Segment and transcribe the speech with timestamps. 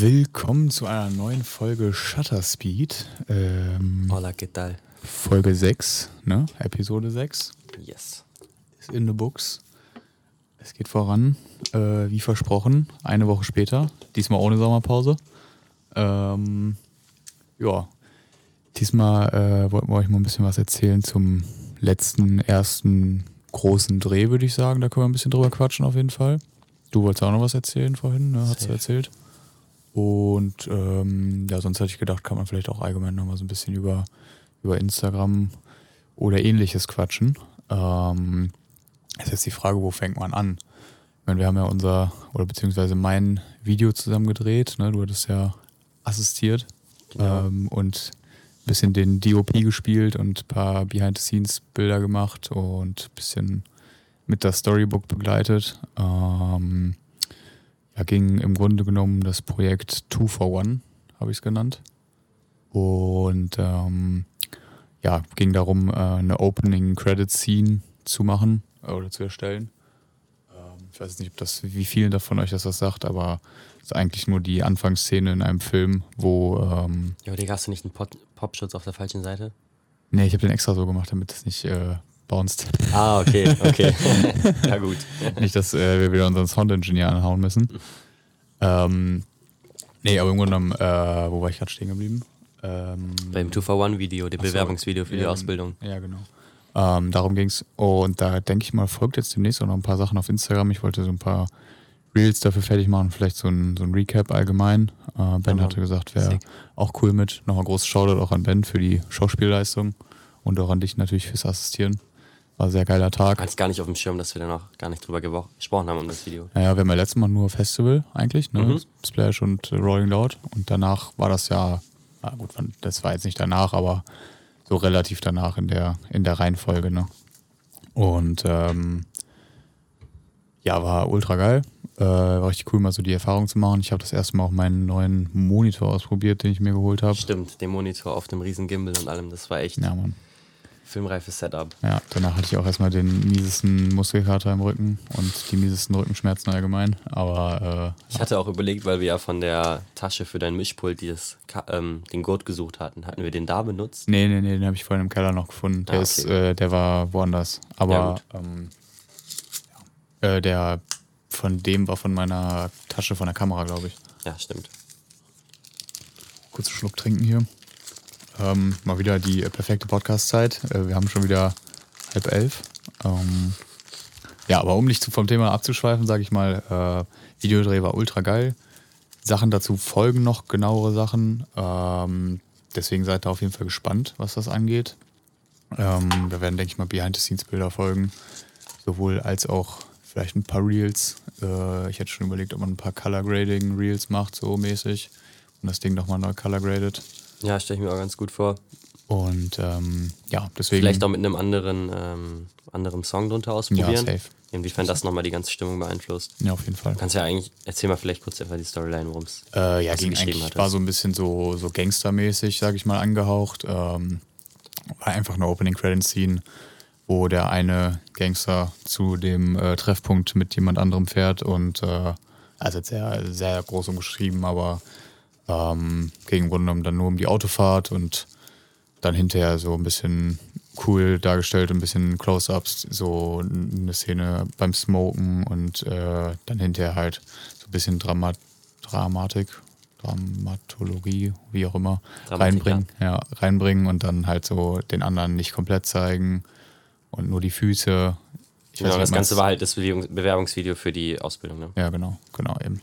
[0.00, 3.04] Willkommen zu einer neuen Folge Shutter Speed.
[3.28, 4.78] Ähm, Hola, ¿qué tal?
[5.02, 6.46] Folge 6, ne?
[6.58, 7.52] Episode 6.
[7.84, 8.24] Yes.
[8.78, 9.60] Ist in the books.
[10.56, 11.36] Es geht voran,
[11.74, 13.88] äh, wie versprochen, eine Woche später.
[14.16, 15.16] Diesmal ohne Sommerpause.
[15.94, 16.76] Ähm,
[17.58, 17.86] ja,
[18.78, 21.44] diesmal äh, wollten wir euch mal ein bisschen was erzählen zum
[21.78, 24.80] letzten, ersten großen Dreh, würde ich sagen.
[24.80, 26.38] Da können wir ein bisschen drüber quatschen auf jeden Fall.
[26.90, 28.40] Du wolltest auch noch was erzählen vorhin, ne?
[28.48, 29.10] Hast du erzählt.
[29.92, 33.44] Und ähm, ja, sonst hätte ich gedacht, kann man vielleicht auch allgemein noch mal so
[33.44, 34.04] ein bisschen über,
[34.62, 35.50] über Instagram
[36.16, 37.36] oder ähnliches quatschen.
[37.70, 38.50] Ähm,
[39.18, 40.58] ist jetzt die Frage, wo fängt man an?
[41.20, 44.92] Ich meine, wir haben ja unser, oder beziehungsweise mein Video zusammen gedreht, ne?
[44.92, 45.54] Du hattest ja
[46.04, 46.66] assistiert
[47.10, 47.46] Genau.
[47.46, 53.64] ähm, und ein bisschen den DOP gespielt und ein paar Behind-the-Scenes-Bilder gemacht und ein bisschen
[54.26, 55.80] mit das Storybook begleitet.
[55.98, 56.94] Ähm,
[58.00, 60.80] ja, ging im Grunde genommen das Projekt Two for One,
[61.18, 61.82] habe ich es genannt.
[62.70, 64.24] Und ähm,
[65.02, 69.68] ja, ging darum, äh, eine Opening Credit Scene zu machen äh, oder zu erstellen.
[70.50, 73.38] Ähm, ich weiß nicht, ob das, wie vielen davon euch das was sagt, aber
[73.78, 77.70] es ist eigentlich nur die Anfangsszene in einem Film, wo ähm, Jo, Digga, hast du
[77.70, 77.92] nicht einen
[78.34, 79.52] Popschutz auf der falschen Seite?
[80.10, 81.96] Nee, ich habe den extra so gemacht, damit es nicht äh,
[82.30, 82.66] bounced.
[82.92, 83.92] Ah, okay, okay.
[84.66, 84.96] ja, gut.
[85.40, 87.68] nicht, dass äh, wir wieder unseren Sound-Engineer anhauen müssen.
[88.60, 89.24] Ähm,
[90.02, 92.22] nee, aber im Grunde genommen, äh, wo war ich gerade stehen geblieben?
[92.62, 95.74] Ähm, Beim 2-for-1-Video, dem Bewerbungsvideo für die ja, Ausbildung.
[95.82, 96.18] Ja, genau.
[96.74, 97.64] Ähm, darum ging's.
[97.74, 100.70] Und da denke ich mal, folgt jetzt demnächst auch noch ein paar Sachen auf Instagram.
[100.70, 101.48] Ich wollte so ein paar
[102.14, 104.92] Reels dafür fertig machen, vielleicht so ein, so ein Recap allgemein.
[105.18, 106.38] Äh, ben Ja, hatte gesagt, wäre
[106.76, 107.42] auch cool mit.
[107.46, 109.94] Nochmal großes Shoutout auch an Ben für die Schauspielleistung
[110.44, 111.98] und auch an dich natürlich fürs Assistieren.
[112.60, 113.38] War ein sehr geiler Tag.
[113.38, 115.96] Ganz gar nicht auf dem Schirm, dass wir da noch gar nicht drüber gesprochen haben
[115.96, 116.50] um das Video.
[116.52, 118.62] Naja, wir haben ja letztes Mal nur Festival eigentlich, ne?
[118.62, 118.80] Mhm.
[119.02, 120.36] Splash und äh, Rolling Loud.
[120.54, 121.80] Und danach war das ja,
[122.20, 122.50] na gut,
[122.82, 124.04] das war jetzt nicht danach, aber
[124.68, 127.06] so relativ danach in der, in der Reihenfolge, ne?
[127.94, 129.06] Und ähm,
[130.62, 131.62] ja, war ultra geil.
[131.96, 133.80] Äh, war richtig cool, mal so die Erfahrung zu machen.
[133.80, 137.16] Ich habe das erste Mal auch meinen neuen Monitor ausprobiert, den ich mir geholt habe.
[137.16, 140.14] Stimmt, den Monitor auf dem riesen Gimbal und allem, das war echt Ja, Mann.
[140.90, 141.74] Filmreifes Setup.
[141.82, 146.52] Ja, danach hatte ich auch erstmal den miesesten Muskelkater im Rücken und die miesesten Rückenschmerzen
[146.52, 146.96] allgemein.
[147.06, 151.00] Aber äh, Ich hatte auch überlegt, weil wir ja von der Tasche für dein Mischpult
[151.00, 153.06] dieses, ähm, den Gurt gesucht hatten.
[153.06, 154.08] Hatten wir den da benutzt?
[154.08, 155.84] Nee, nee, nee, den habe ich vorhin im Keller noch gefunden.
[155.86, 156.50] Der Ah, ist, okay.
[156.50, 157.60] äh, der war woanders.
[157.64, 158.24] Ja, Aber gut.
[158.34, 158.68] ähm,
[160.22, 160.28] ja.
[160.36, 160.80] äh, der
[161.28, 163.96] von dem war von meiner Tasche von der Kamera, glaube ich.
[164.24, 164.68] Ja, stimmt.
[166.50, 167.46] Kurz einen Schluck trinken hier.
[168.40, 170.60] Ähm, mal wieder die perfekte Podcast-Zeit.
[170.70, 171.54] Äh, wir haben schon wieder
[172.14, 172.62] halb elf.
[173.04, 173.52] Ähm,
[174.48, 176.62] ja, aber um nicht vom Thema abzuschweifen, sage ich mal,
[177.08, 178.54] äh, Videodreh war ultra geil.
[179.22, 181.46] Sachen dazu folgen noch, genauere Sachen.
[181.56, 182.40] Ähm,
[182.74, 184.96] deswegen seid ihr auf jeden Fall gespannt, was das angeht.
[185.76, 188.10] Ähm, da werden, denke ich mal, Behind-the-Scenes-Bilder folgen.
[188.84, 191.16] Sowohl als auch vielleicht ein paar Reels.
[191.42, 195.10] Äh, ich hätte schon überlegt, ob man ein paar Color-Grading-Reels macht, so mäßig.
[195.62, 197.02] Und das Ding nochmal neu color-graded.
[197.42, 198.56] Ja, stelle ich mir auch ganz gut vor.
[199.06, 200.82] Und ähm, ja, deswegen.
[200.82, 204.06] Vielleicht auch mit einem anderen, ähm, anderen Song drunter Ja, ausprobieren.
[204.06, 204.20] safe.
[204.52, 206.34] Inwiefern das nochmal die ganze Stimmung beeinflusst.
[206.40, 206.94] Ja, auf jeden Fall.
[206.94, 209.42] Du kannst ja eigentlich, erzähl mal vielleicht kurz einfach die Storyline, worum es.
[209.54, 210.58] Äh, ja, ging geschrieben eigentlich, hattest.
[210.58, 213.64] war so ein bisschen so, so gangstermäßig, sag ich mal, angehaucht.
[213.64, 214.20] Ähm,
[214.98, 216.42] war einfach eine Opening Credit Scene,
[217.06, 222.14] wo der eine Gangster zu dem äh, Treffpunkt mit jemand anderem fährt und äh,
[222.58, 224.82] also jetzt sehr, sehr groß umgeschrieben, aber
[225.50, 228.26] ähm, ging im Grunde genommen dann nur um die Autofahrt und
[229.00, 230.38] dann hinterher so ein bisschen
[230.86, 237.20] cool dargestellt, ein bisschen Close-Ups, so eine Szene beim Smoken und äh, dann hinterher halt
[237.58, 238.36] so ein bisschen Dramat
[238.82, 239.48] Dramatik,
[239.98, 243.20] Dramatologie, wie auch immer, Dramatik, reinbringen, ja.
[243.36, 246.42] reinbringen und dann halt so den anderen nicht komplett zeigen
[247.10, 248.16] und nur die Füße.
[248.72, 251.58] Ich Genau, nicht, das Ganze war halt das Bewerbungs- Bewerbungsvideo für die Ausbildung.
[251.58, 251.70] Ne?
[251.76, 252.80] Ja, genau, genau eben.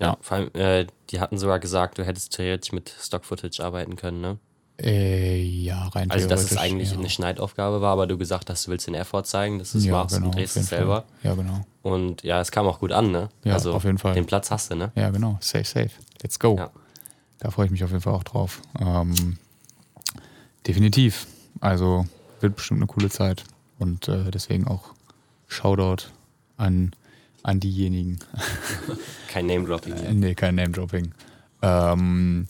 [0.00, 4.20] Ja, vor allem, äh, die hatten sogar gesagt, du hättest theoretisch mit Stock-Footage arbeiten können,
[4.20, 4.38] ne?
[4.80, 6.98] Äh, ja, rein Also, dass es eigentlich ja.
[6.98, 9.84] eine Schneidaufgabe war, aber du gesagt hast, du willst den Effort zeigen, dass du es
[9.84, 11.02] ja, machst genau, und drehst es selber.
[11.02, 11.30] Fall.
[11.30, 11.66] Ja, genau.
[11.82, 13.28] Und ja, es kam auch gut an, ne?
[13.42, 14.14] Ja, also, auf jeden Fall.
[14.14, 14.92] Den Platz hast du, ne?
[14.94, 15.36] Ja, genau.
[15.40, 15.90] Safe, safe.
[16.22, 16.56] Let's go.
[16.56, 16.70] Ja.
[17.40, 18.62] Da freue ich mich auf jeden Fall auch drauf.
[18.80, 19.38] Ähm,
[20.66, 21.26] definitiv.
[21.60, 22.06] Also
[22.40, 23.44] wird bestimmt eine coole Zeit.
[23.78, 24.94] Und äh, deswegen auch
[25.48, 26.08] Shoutout
[26.56, 26.92] an,
[27.48, 28.18] an diejenigen.
[29.28, 29.94] Kein Name-Dropping.
[29.94, 31.12] Äh, nee, kein Name-Dropping.
[31.62, 32.46] Ähm,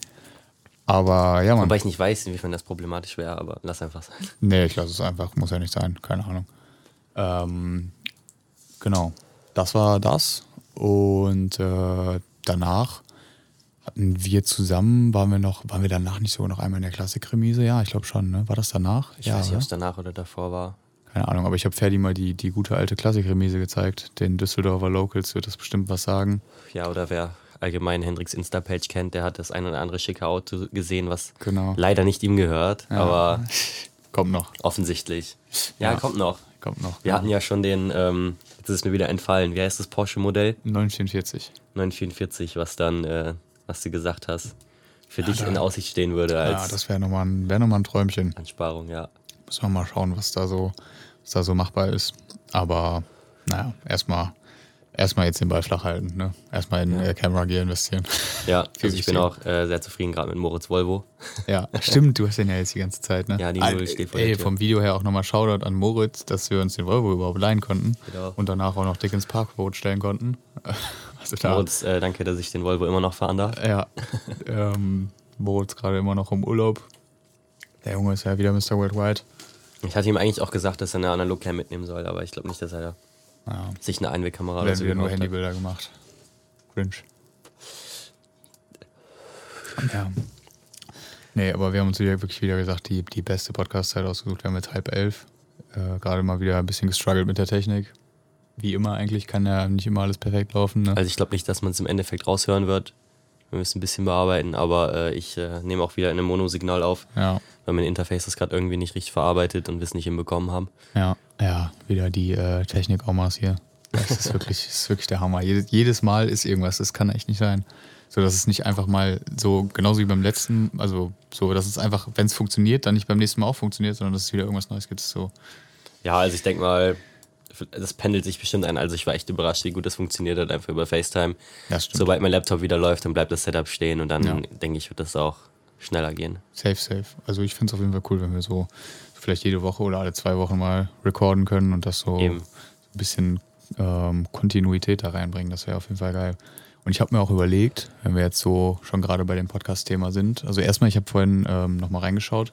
[0.86, 1.66] aber ja, man.
[1.66, 4.16] Wobei ich nicht weiß, inwiefern das problematisch wäre, aber lass einfach sein.
[4.40, 5.36] Nee, ich lasse es einfach.
[5.36, 6.00] Muss ja nicht sein.
[6.02, 6.46] Keine Ahnung.
[7.14, 7.92] Ähm,
[8.80, 9.12] genau.
[9.54, 10.44] Das war das.
[10.74, 13.02] Und äh, danach
[13.84, 16.92] hatten wir zusammen, waren wir noch, waren wir danach nicht sogar noch einmal in der
[16.92, 17.62] Klassikremise?
[17.62, 18.48] Ja, ich glaube schon, ne?
[18.48, 19.16] War das danach?
[19.18, 19.62] Ich ja, weiß nicht, ob oder?
[19.62, 20.78] es danach oder davor war.
[21.18, 24.20] Keine Ahnung, aber ich habe Ferdi mal die, die gute alte Klassikremise gezeigt.
[24.20, 26.40] Den Düsseldorfer Locals wird das bestimmt was sagen.
[26.72, 30.66] Ja, oder wer allgemein Hendricks Insta-Page kennt, der hat das ein oder andere schicke Auto
[30.72, 31.74] gesehen, was Genau.
[31.76, 32.98] leider nicht ihm gehört, Ja.
[32.98, 33.44] aber
[34.12, 34.52] Kommt noch.
[34.62, 35.36] offensichtlich.
[35.80, 35.98] Ja, Ja.
[35.98, 36.38] kommt noch.
[36.60, 37.02] Kommt noch.
[37.04, 39.88] Wir hatten ja schon den, ähm, jetzt ist es mir wieder entfallen, wie heißt das
[39.88, 40.54] Porsche-Modell?
[40.64, 41.50] 944.
[41.74, 43.34] 944, was dann, äh,
[43.66, 44.54] was du gesagt hast,
[45.08, 47.66] für dich da- in Aussicht stehen würde Ja, als das wäre nochmal ein, wär noch
[47.66, 48.34] mal ein Träumchen.
[48.36, 49.08] Ansparung, ja.
[49.46, 50.72] Müssen wir mal schauen, was da so,
[51.28, 52.14] was da so machbar ist.
[52.52, 53.02] Aber
[53.46, 54.32] naja, erstmal
[54.94, 56.16] erstmal jetzt den Ball flach halten.
[56.16, 56.32] Ne?
[56.50, 58.02] Erstmal in äh, Camera Gear investieren.
[58.46, 61.04] Ja, also ich bin auch äh, sehr zufrieden gerade mit Moritz Volvo.
[61.46, 63.28] ja, stimmt, du hast den ja jetzt die ganze Zeit.
[63.28, 63.36] Ne?
[63.38, 66.48] Ja, die Null steht vor Ey, vom Video her auch nochmal Shoutout an Moritz, dass
[66.50, 67.96] wir uns den Volvo überhaupt leihen konnten.
[68.10, 68.32] Genau.
[68.34, 70.36] Und danach auch noch dick ins Parkboot stellen konnten.
[71.20, 73.62] Also da, Moritz, äh, danke, dass ich den Volvo immer noch fahren darf.
[73.62, 73.88] Ja,
[74.46, 76.80] ähm, Moritz gerade immer noch im Urlaub.
[77.84, 78.78] Der Junge ist ja wieder Mr.
[78.78, 79.20] Worldwide.
[79.82, 82.48] Ich hatte ihm eigentlich auch gesagt, dass er eine Analogcam mitnehmen soll, aber ich glaube
[82.48, 82.96] nicht, dass er
[83.46, 85.12] Ja, sich eine Einwegkamera oder so wieder nur hat.
[85.12, 85.90] Handybilder gemacht.
[86.74, 86.90] Cringe.
[89.92, 90.10] Ja.
[91.34, 94.42] Nee, aber wir haben uns wieder, wirklich wieder gesagt, die, die beste Podcast-Zeit ausgesucht.
[94.42, 95.26] Wir haben jetzt halb elf.
[95.74, 97.92] Äh, Gerade mal wieder ein bisschen gestruggelt mit der Technik.
[98.56, 100.82] Wie immer eigentlich kann ja nicht immer alles perfekt laufen.
[100.82, 100.96] Ne?
[100.96, 102.92] Also ich glaube nicht, dass man es im Endeffekt raushören wird.
[103.50, 106.82] Wir müssen ein bisschen bearbeiten, aber äh, ich äh, nehme auch wieder in einem Monosignal
[106.82, 110.04] auf, Ja, weil mein Interface das gerade irgendwie nicht richtig verarbeitet und wir es nicht
[110.04, 110.68] hinbekommen haben.
[110.94, 113.56] ja, ja, wieder die äh, Technik-Omas hier.
[113.92, 115.42] Das ist wirklich, das ist wirklich der Hammer.
[115.42, 117.64] Jedes, jedes Mal ist irgendwas, das kann echt nicht sein.
[118.10, 121.78] So, dass es nicht einfach mal so, genauso wie beim letzten, also so, dass es
[121.78, 124.44] einfach, wenn es funktioniert, dann nicht beim nächsten Mal auch funktioniert, sondern dass es wieder
[124.44, 125.00] irgendwas Neues gibt.
[125.00, 125.30] So,
[126.04, 126.96] Ja, also ich denke mal,
[127.70, 128.76] das pendelt sich bestimmt ein.
[128.76, 131.34] Also ich war echt überrascht, wie gut das funktioniert hat, einfach über FaceTime.
[131.68, 131.96] stimmt.
[131.96, 134.40] Sobald mein Laptop wieder läuft, dann bleibt das Setup stehen und dann Ja.
[134.62, 135.36] denke ich, wird das auch
[135.78, 136.38] schneller gehen.
[136.52, 137.04] Safe, safe.
[137.26, 138.66] Also ich finde es auf jeden Fall cool, wenn wir so
[139.14, 142.38] vielleicht jede Woche oder alle zwei Wochen mal recorden können und das so Eben.
[142.38, 143.40] ein bisschen
[143.78, 145.50] ähm, Kontinuität da reinbringen.
[145.50, 146.36] Das wäre auf jeden Fall geil.
[146.84, 150.10] Und ich habe mir auch überlegt, wenn wir jetzt so schon gerade bei dem Podcast-Thema
[150.10, 152.52] sind, also erstmal, ich habe vorhin ähm, nochmal reingeschaut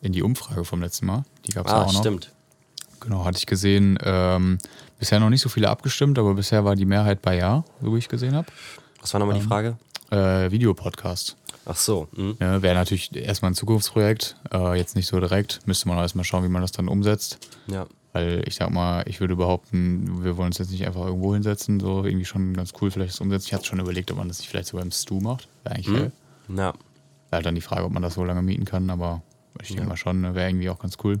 [0.00, 1.24] in die Umfrage vom letzten Mal.
[1.46, 2.00] Die gab es Ah, auch noch.
[2.00, 2.32] stimmt.
[3.00, 3.98] Genau, hatte ich gesehen.
[4.02, 4.58] Ähm,
[4.98, 7.98] bisher noch nicht so viele abgestimmt, aber bisher war die Mehrheit bei Ja, so wie
[7.98, 8.46] ich gesehen habe.
[9.00, 9.42] Was war nochmal Ähm.
[9.42, 9.76] die Frage?
[10.10, 11.36] Äh, Videopodcast.
[11.66, 12.08] Ach so.
[12.14, 12.36] Hm.
[12.40, 15.60] Ne, Wäre natürlich erstmal ein Zukunftsprojekt, äh, jetzt nicht so direkt.
[15.66, 17.38] Müsste man auch erstmal schauen, wie man das dann umsetzt.
[17.66, 17.86] Ja.
[18.14, 21.78] Weil ich sag mal, ich würde behaupten, wir wollen uns jetzt nicht einfach irgendwo hinsetzen,
[21.78, 23.48] so irgendwie schon ganz cool vielleicht das umsetzen.
[23.48, 25.46] Ich hatte schon überlegt, ob man das nicht vielleicht sogar im Stu macht.
[25.62, 26.12] Wäre eigentlich geil.
[26.56, 26.72] Ja.
[27.30, 29.20] Halt dann die Frage, ob man das so lange mieten kann, aber
[29.60, 31.18] ich denke mal schon, ne, wäre irgendwie auch ganz cool.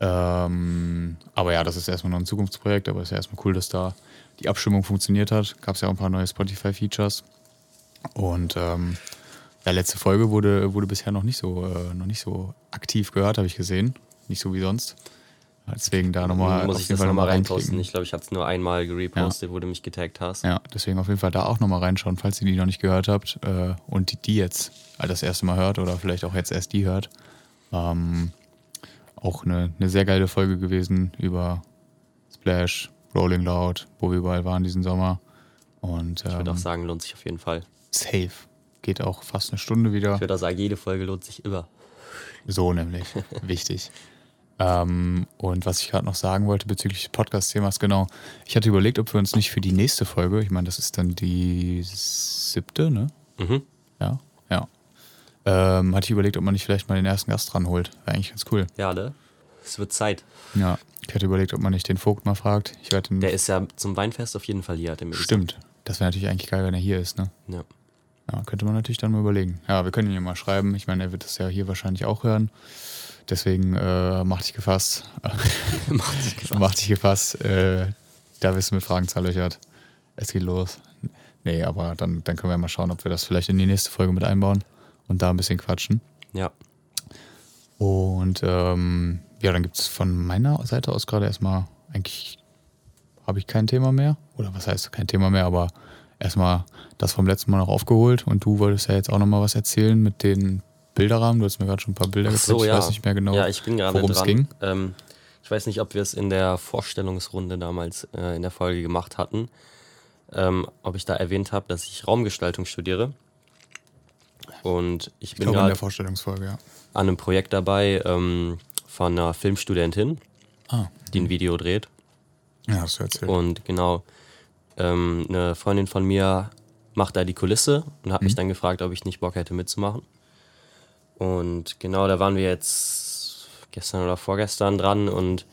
[0.00, 3.52] Ähm, aber ja, das ist erstmal noch ein Zukunftsprojekt, aber es ist ja erstmal cool,
[3.52, 3.94] dass da
[4.40, 5.60] die Abstimmung funktioniert hat.
[5.60, 7.22] Gab es ja auch ein paar neue Spotify-Features.
[8.14, 8.96] Und ähm,
[9.66, 13.36] ja, letzte Folge wurde, wurde bisher noch nicht so, äh, noch nicht so aktiv gehört,
[13.36, 13.94] habe ich gesehen.
[14.28, 14.96] Nicht so wie sonst.
[15.74, 17.78] Deswegen da nochmal Muss auf ich jeden das nochmal reinposten?
[17.78, 20.42] Ich glaube, ich hatte es nur einmal gerepostet, wo du mich getaggt hast.
[20.42, 23.06] Ja, deswegen auf jeden Fall da auch nochmal reinschauen, falls ihr die noch nicht gehört
[23.06, 26.50] habt äh, und die, die jetzt halt das erste Mal hört oder vielleicht auch jetzt
[26.50, 27.10] erst die hört.
[27.72, 28.32] Ähm,
[29.20, 31.62] auch eine, eine sehr geile Folge gewesen über
[32.34, 35.20] Splash, Rolling Loud, wo wir überall waren diesen Sommer.
[35.80, 37.62] Und Ich würde ähm, auch sagen, lohnt sich auf jeden Fall.
[37.90, 38.30] safe.
[38.82, 40.14] Geht auch fast eine Stunde wieder.
[40.14, 41.68] Ich würde auch sagen, jede Folge lohnt sich immer.
[42.46, 43.04] So nämlich.
[43.42, 43.90] Wichtig.
[44.58, 48.06] Ähm, und was ich gerade noch sagen wollte bezüglich des Podcast-Themas, genau.
[48.46, 50.96] Ich hatte überlegt, ob wir uns nicht für die nächste Folge, ich meine, das ist
[50.98, 53.06] dann die siebte, ne?
[53.38, 53.62] Mhm.
[54.00, 54.18] Ja,
[54.50, 54.66] ja.
[55.44, 57.90] Ähm, hatte ich überlegt, ob man nicht vielleicht mal den ersten Gast ranholt.
[58.04, 58.66] Wäre eigentlich ganz cool.
[58.76, 59.14] Ja, ne?
[59.64, 60.24] Es wird Zeit.
[60.54, 60.78] Ja.
[61.06, 62.74] Ich hatte überlegt, ob man nicht den Vogt mal fragt.
[62.82, 63.18] Ich werde.
[63.18, 65.24] Der ist ja zum Weinfest auf jeden Fall hier, hat er mir gesagt.
[65.24, 65.58] Stimmt.
[65.84, 67.30] Das wäre natürlich eigentlich geil, wenn er hier ist, ne?
[67.48, 67.64] Ja.
[68.30, 69.60] Ja, könnte man natürlich dann mal überlegen.
[69.66, 70.74] Ja, wir können ihn ja mal schreiben.
[70.74, 72.50] Ich meine, er wird das ja hier wahrscheinlich auch hören.
[73.28, 75.10] Deswegen äh, mach dich gefasst.
[75.88, 76.60] Macht sich gefasst.
[76.60, 77.44] Mach dich gefasst.
[77.44, 77.92] Äh,
[78.38, 79.58] da wirst du mit Fragen zerlöchert.
[80.16, 80.78] Es geht los.
[81.42, 83.90] Nee, aber dann, dann können wir mal schauen, ob wir das vielleicht in die nächste
[83.90, 84.62] Folge mit einbauen
[85.10, 86.00] und da ein bisschen quatschen.
[86.32, 86.52] Ja.
[87.78, 92.38] Und ähm, ja, dann gibt es von meiner Seite aus gerade erstmal eigentlich
[93.26, 94.16] habe ich kein Thema mehr.
[94.36, 95.68] Oder was heißt kein Thema mehr, aber
[96.18, 96.64] erstmal
[96.96, 100.00] das vom letzten Mal noch aufgeholt und du wolltest ja jetzt auch nochmal was erzählen
[100.00, 100.62] mit den
[100.94, 101.40] Bilderrahmen.
[101.40, 102.46] Du hast mir gerade schon ein paar Bilder gezeigt.
[102.46, 102.78] so, ich ja.
[102.78, 104.46] weiß nicht mehr genau, Ja, ich bin worum es ging.
[104.60, 104.94] Ähm,
[105.42, 109.18] ich weiß nicht, ob wir es in der Vorstellungsrunde damals äh, in der Folge gemacht
[109.18, 109.48] hatten.
[110.32, 113.12] Ähm, ob ich da erwähnt habe, dass ich Raumgestaltung studiere.
[114.62, 116.58] Und ich Ich bin glaube in der Vorstellungsfolge, ja.
[116.94, 120.18] an einem Projekt dabei ähm, von einer Filmstudentin,
[120.68, 121.88] Ah, die ein Video dreht.
[122.68, 123.30] ja, hast du erzählt.
[123.30, 124.02] Und genau,
[124.76, 126.50] ähm, eine Freundin von mir
[126.94, 128.36] macht da die Kulisse und hat mich Mhm.
[128.36, 130.02] dann gefragt, ob ich nicht Bock hätte mitzumachen.
[131.18, 135.46] Und genau, da waren wir jetzt gestern oder vorgestern dran und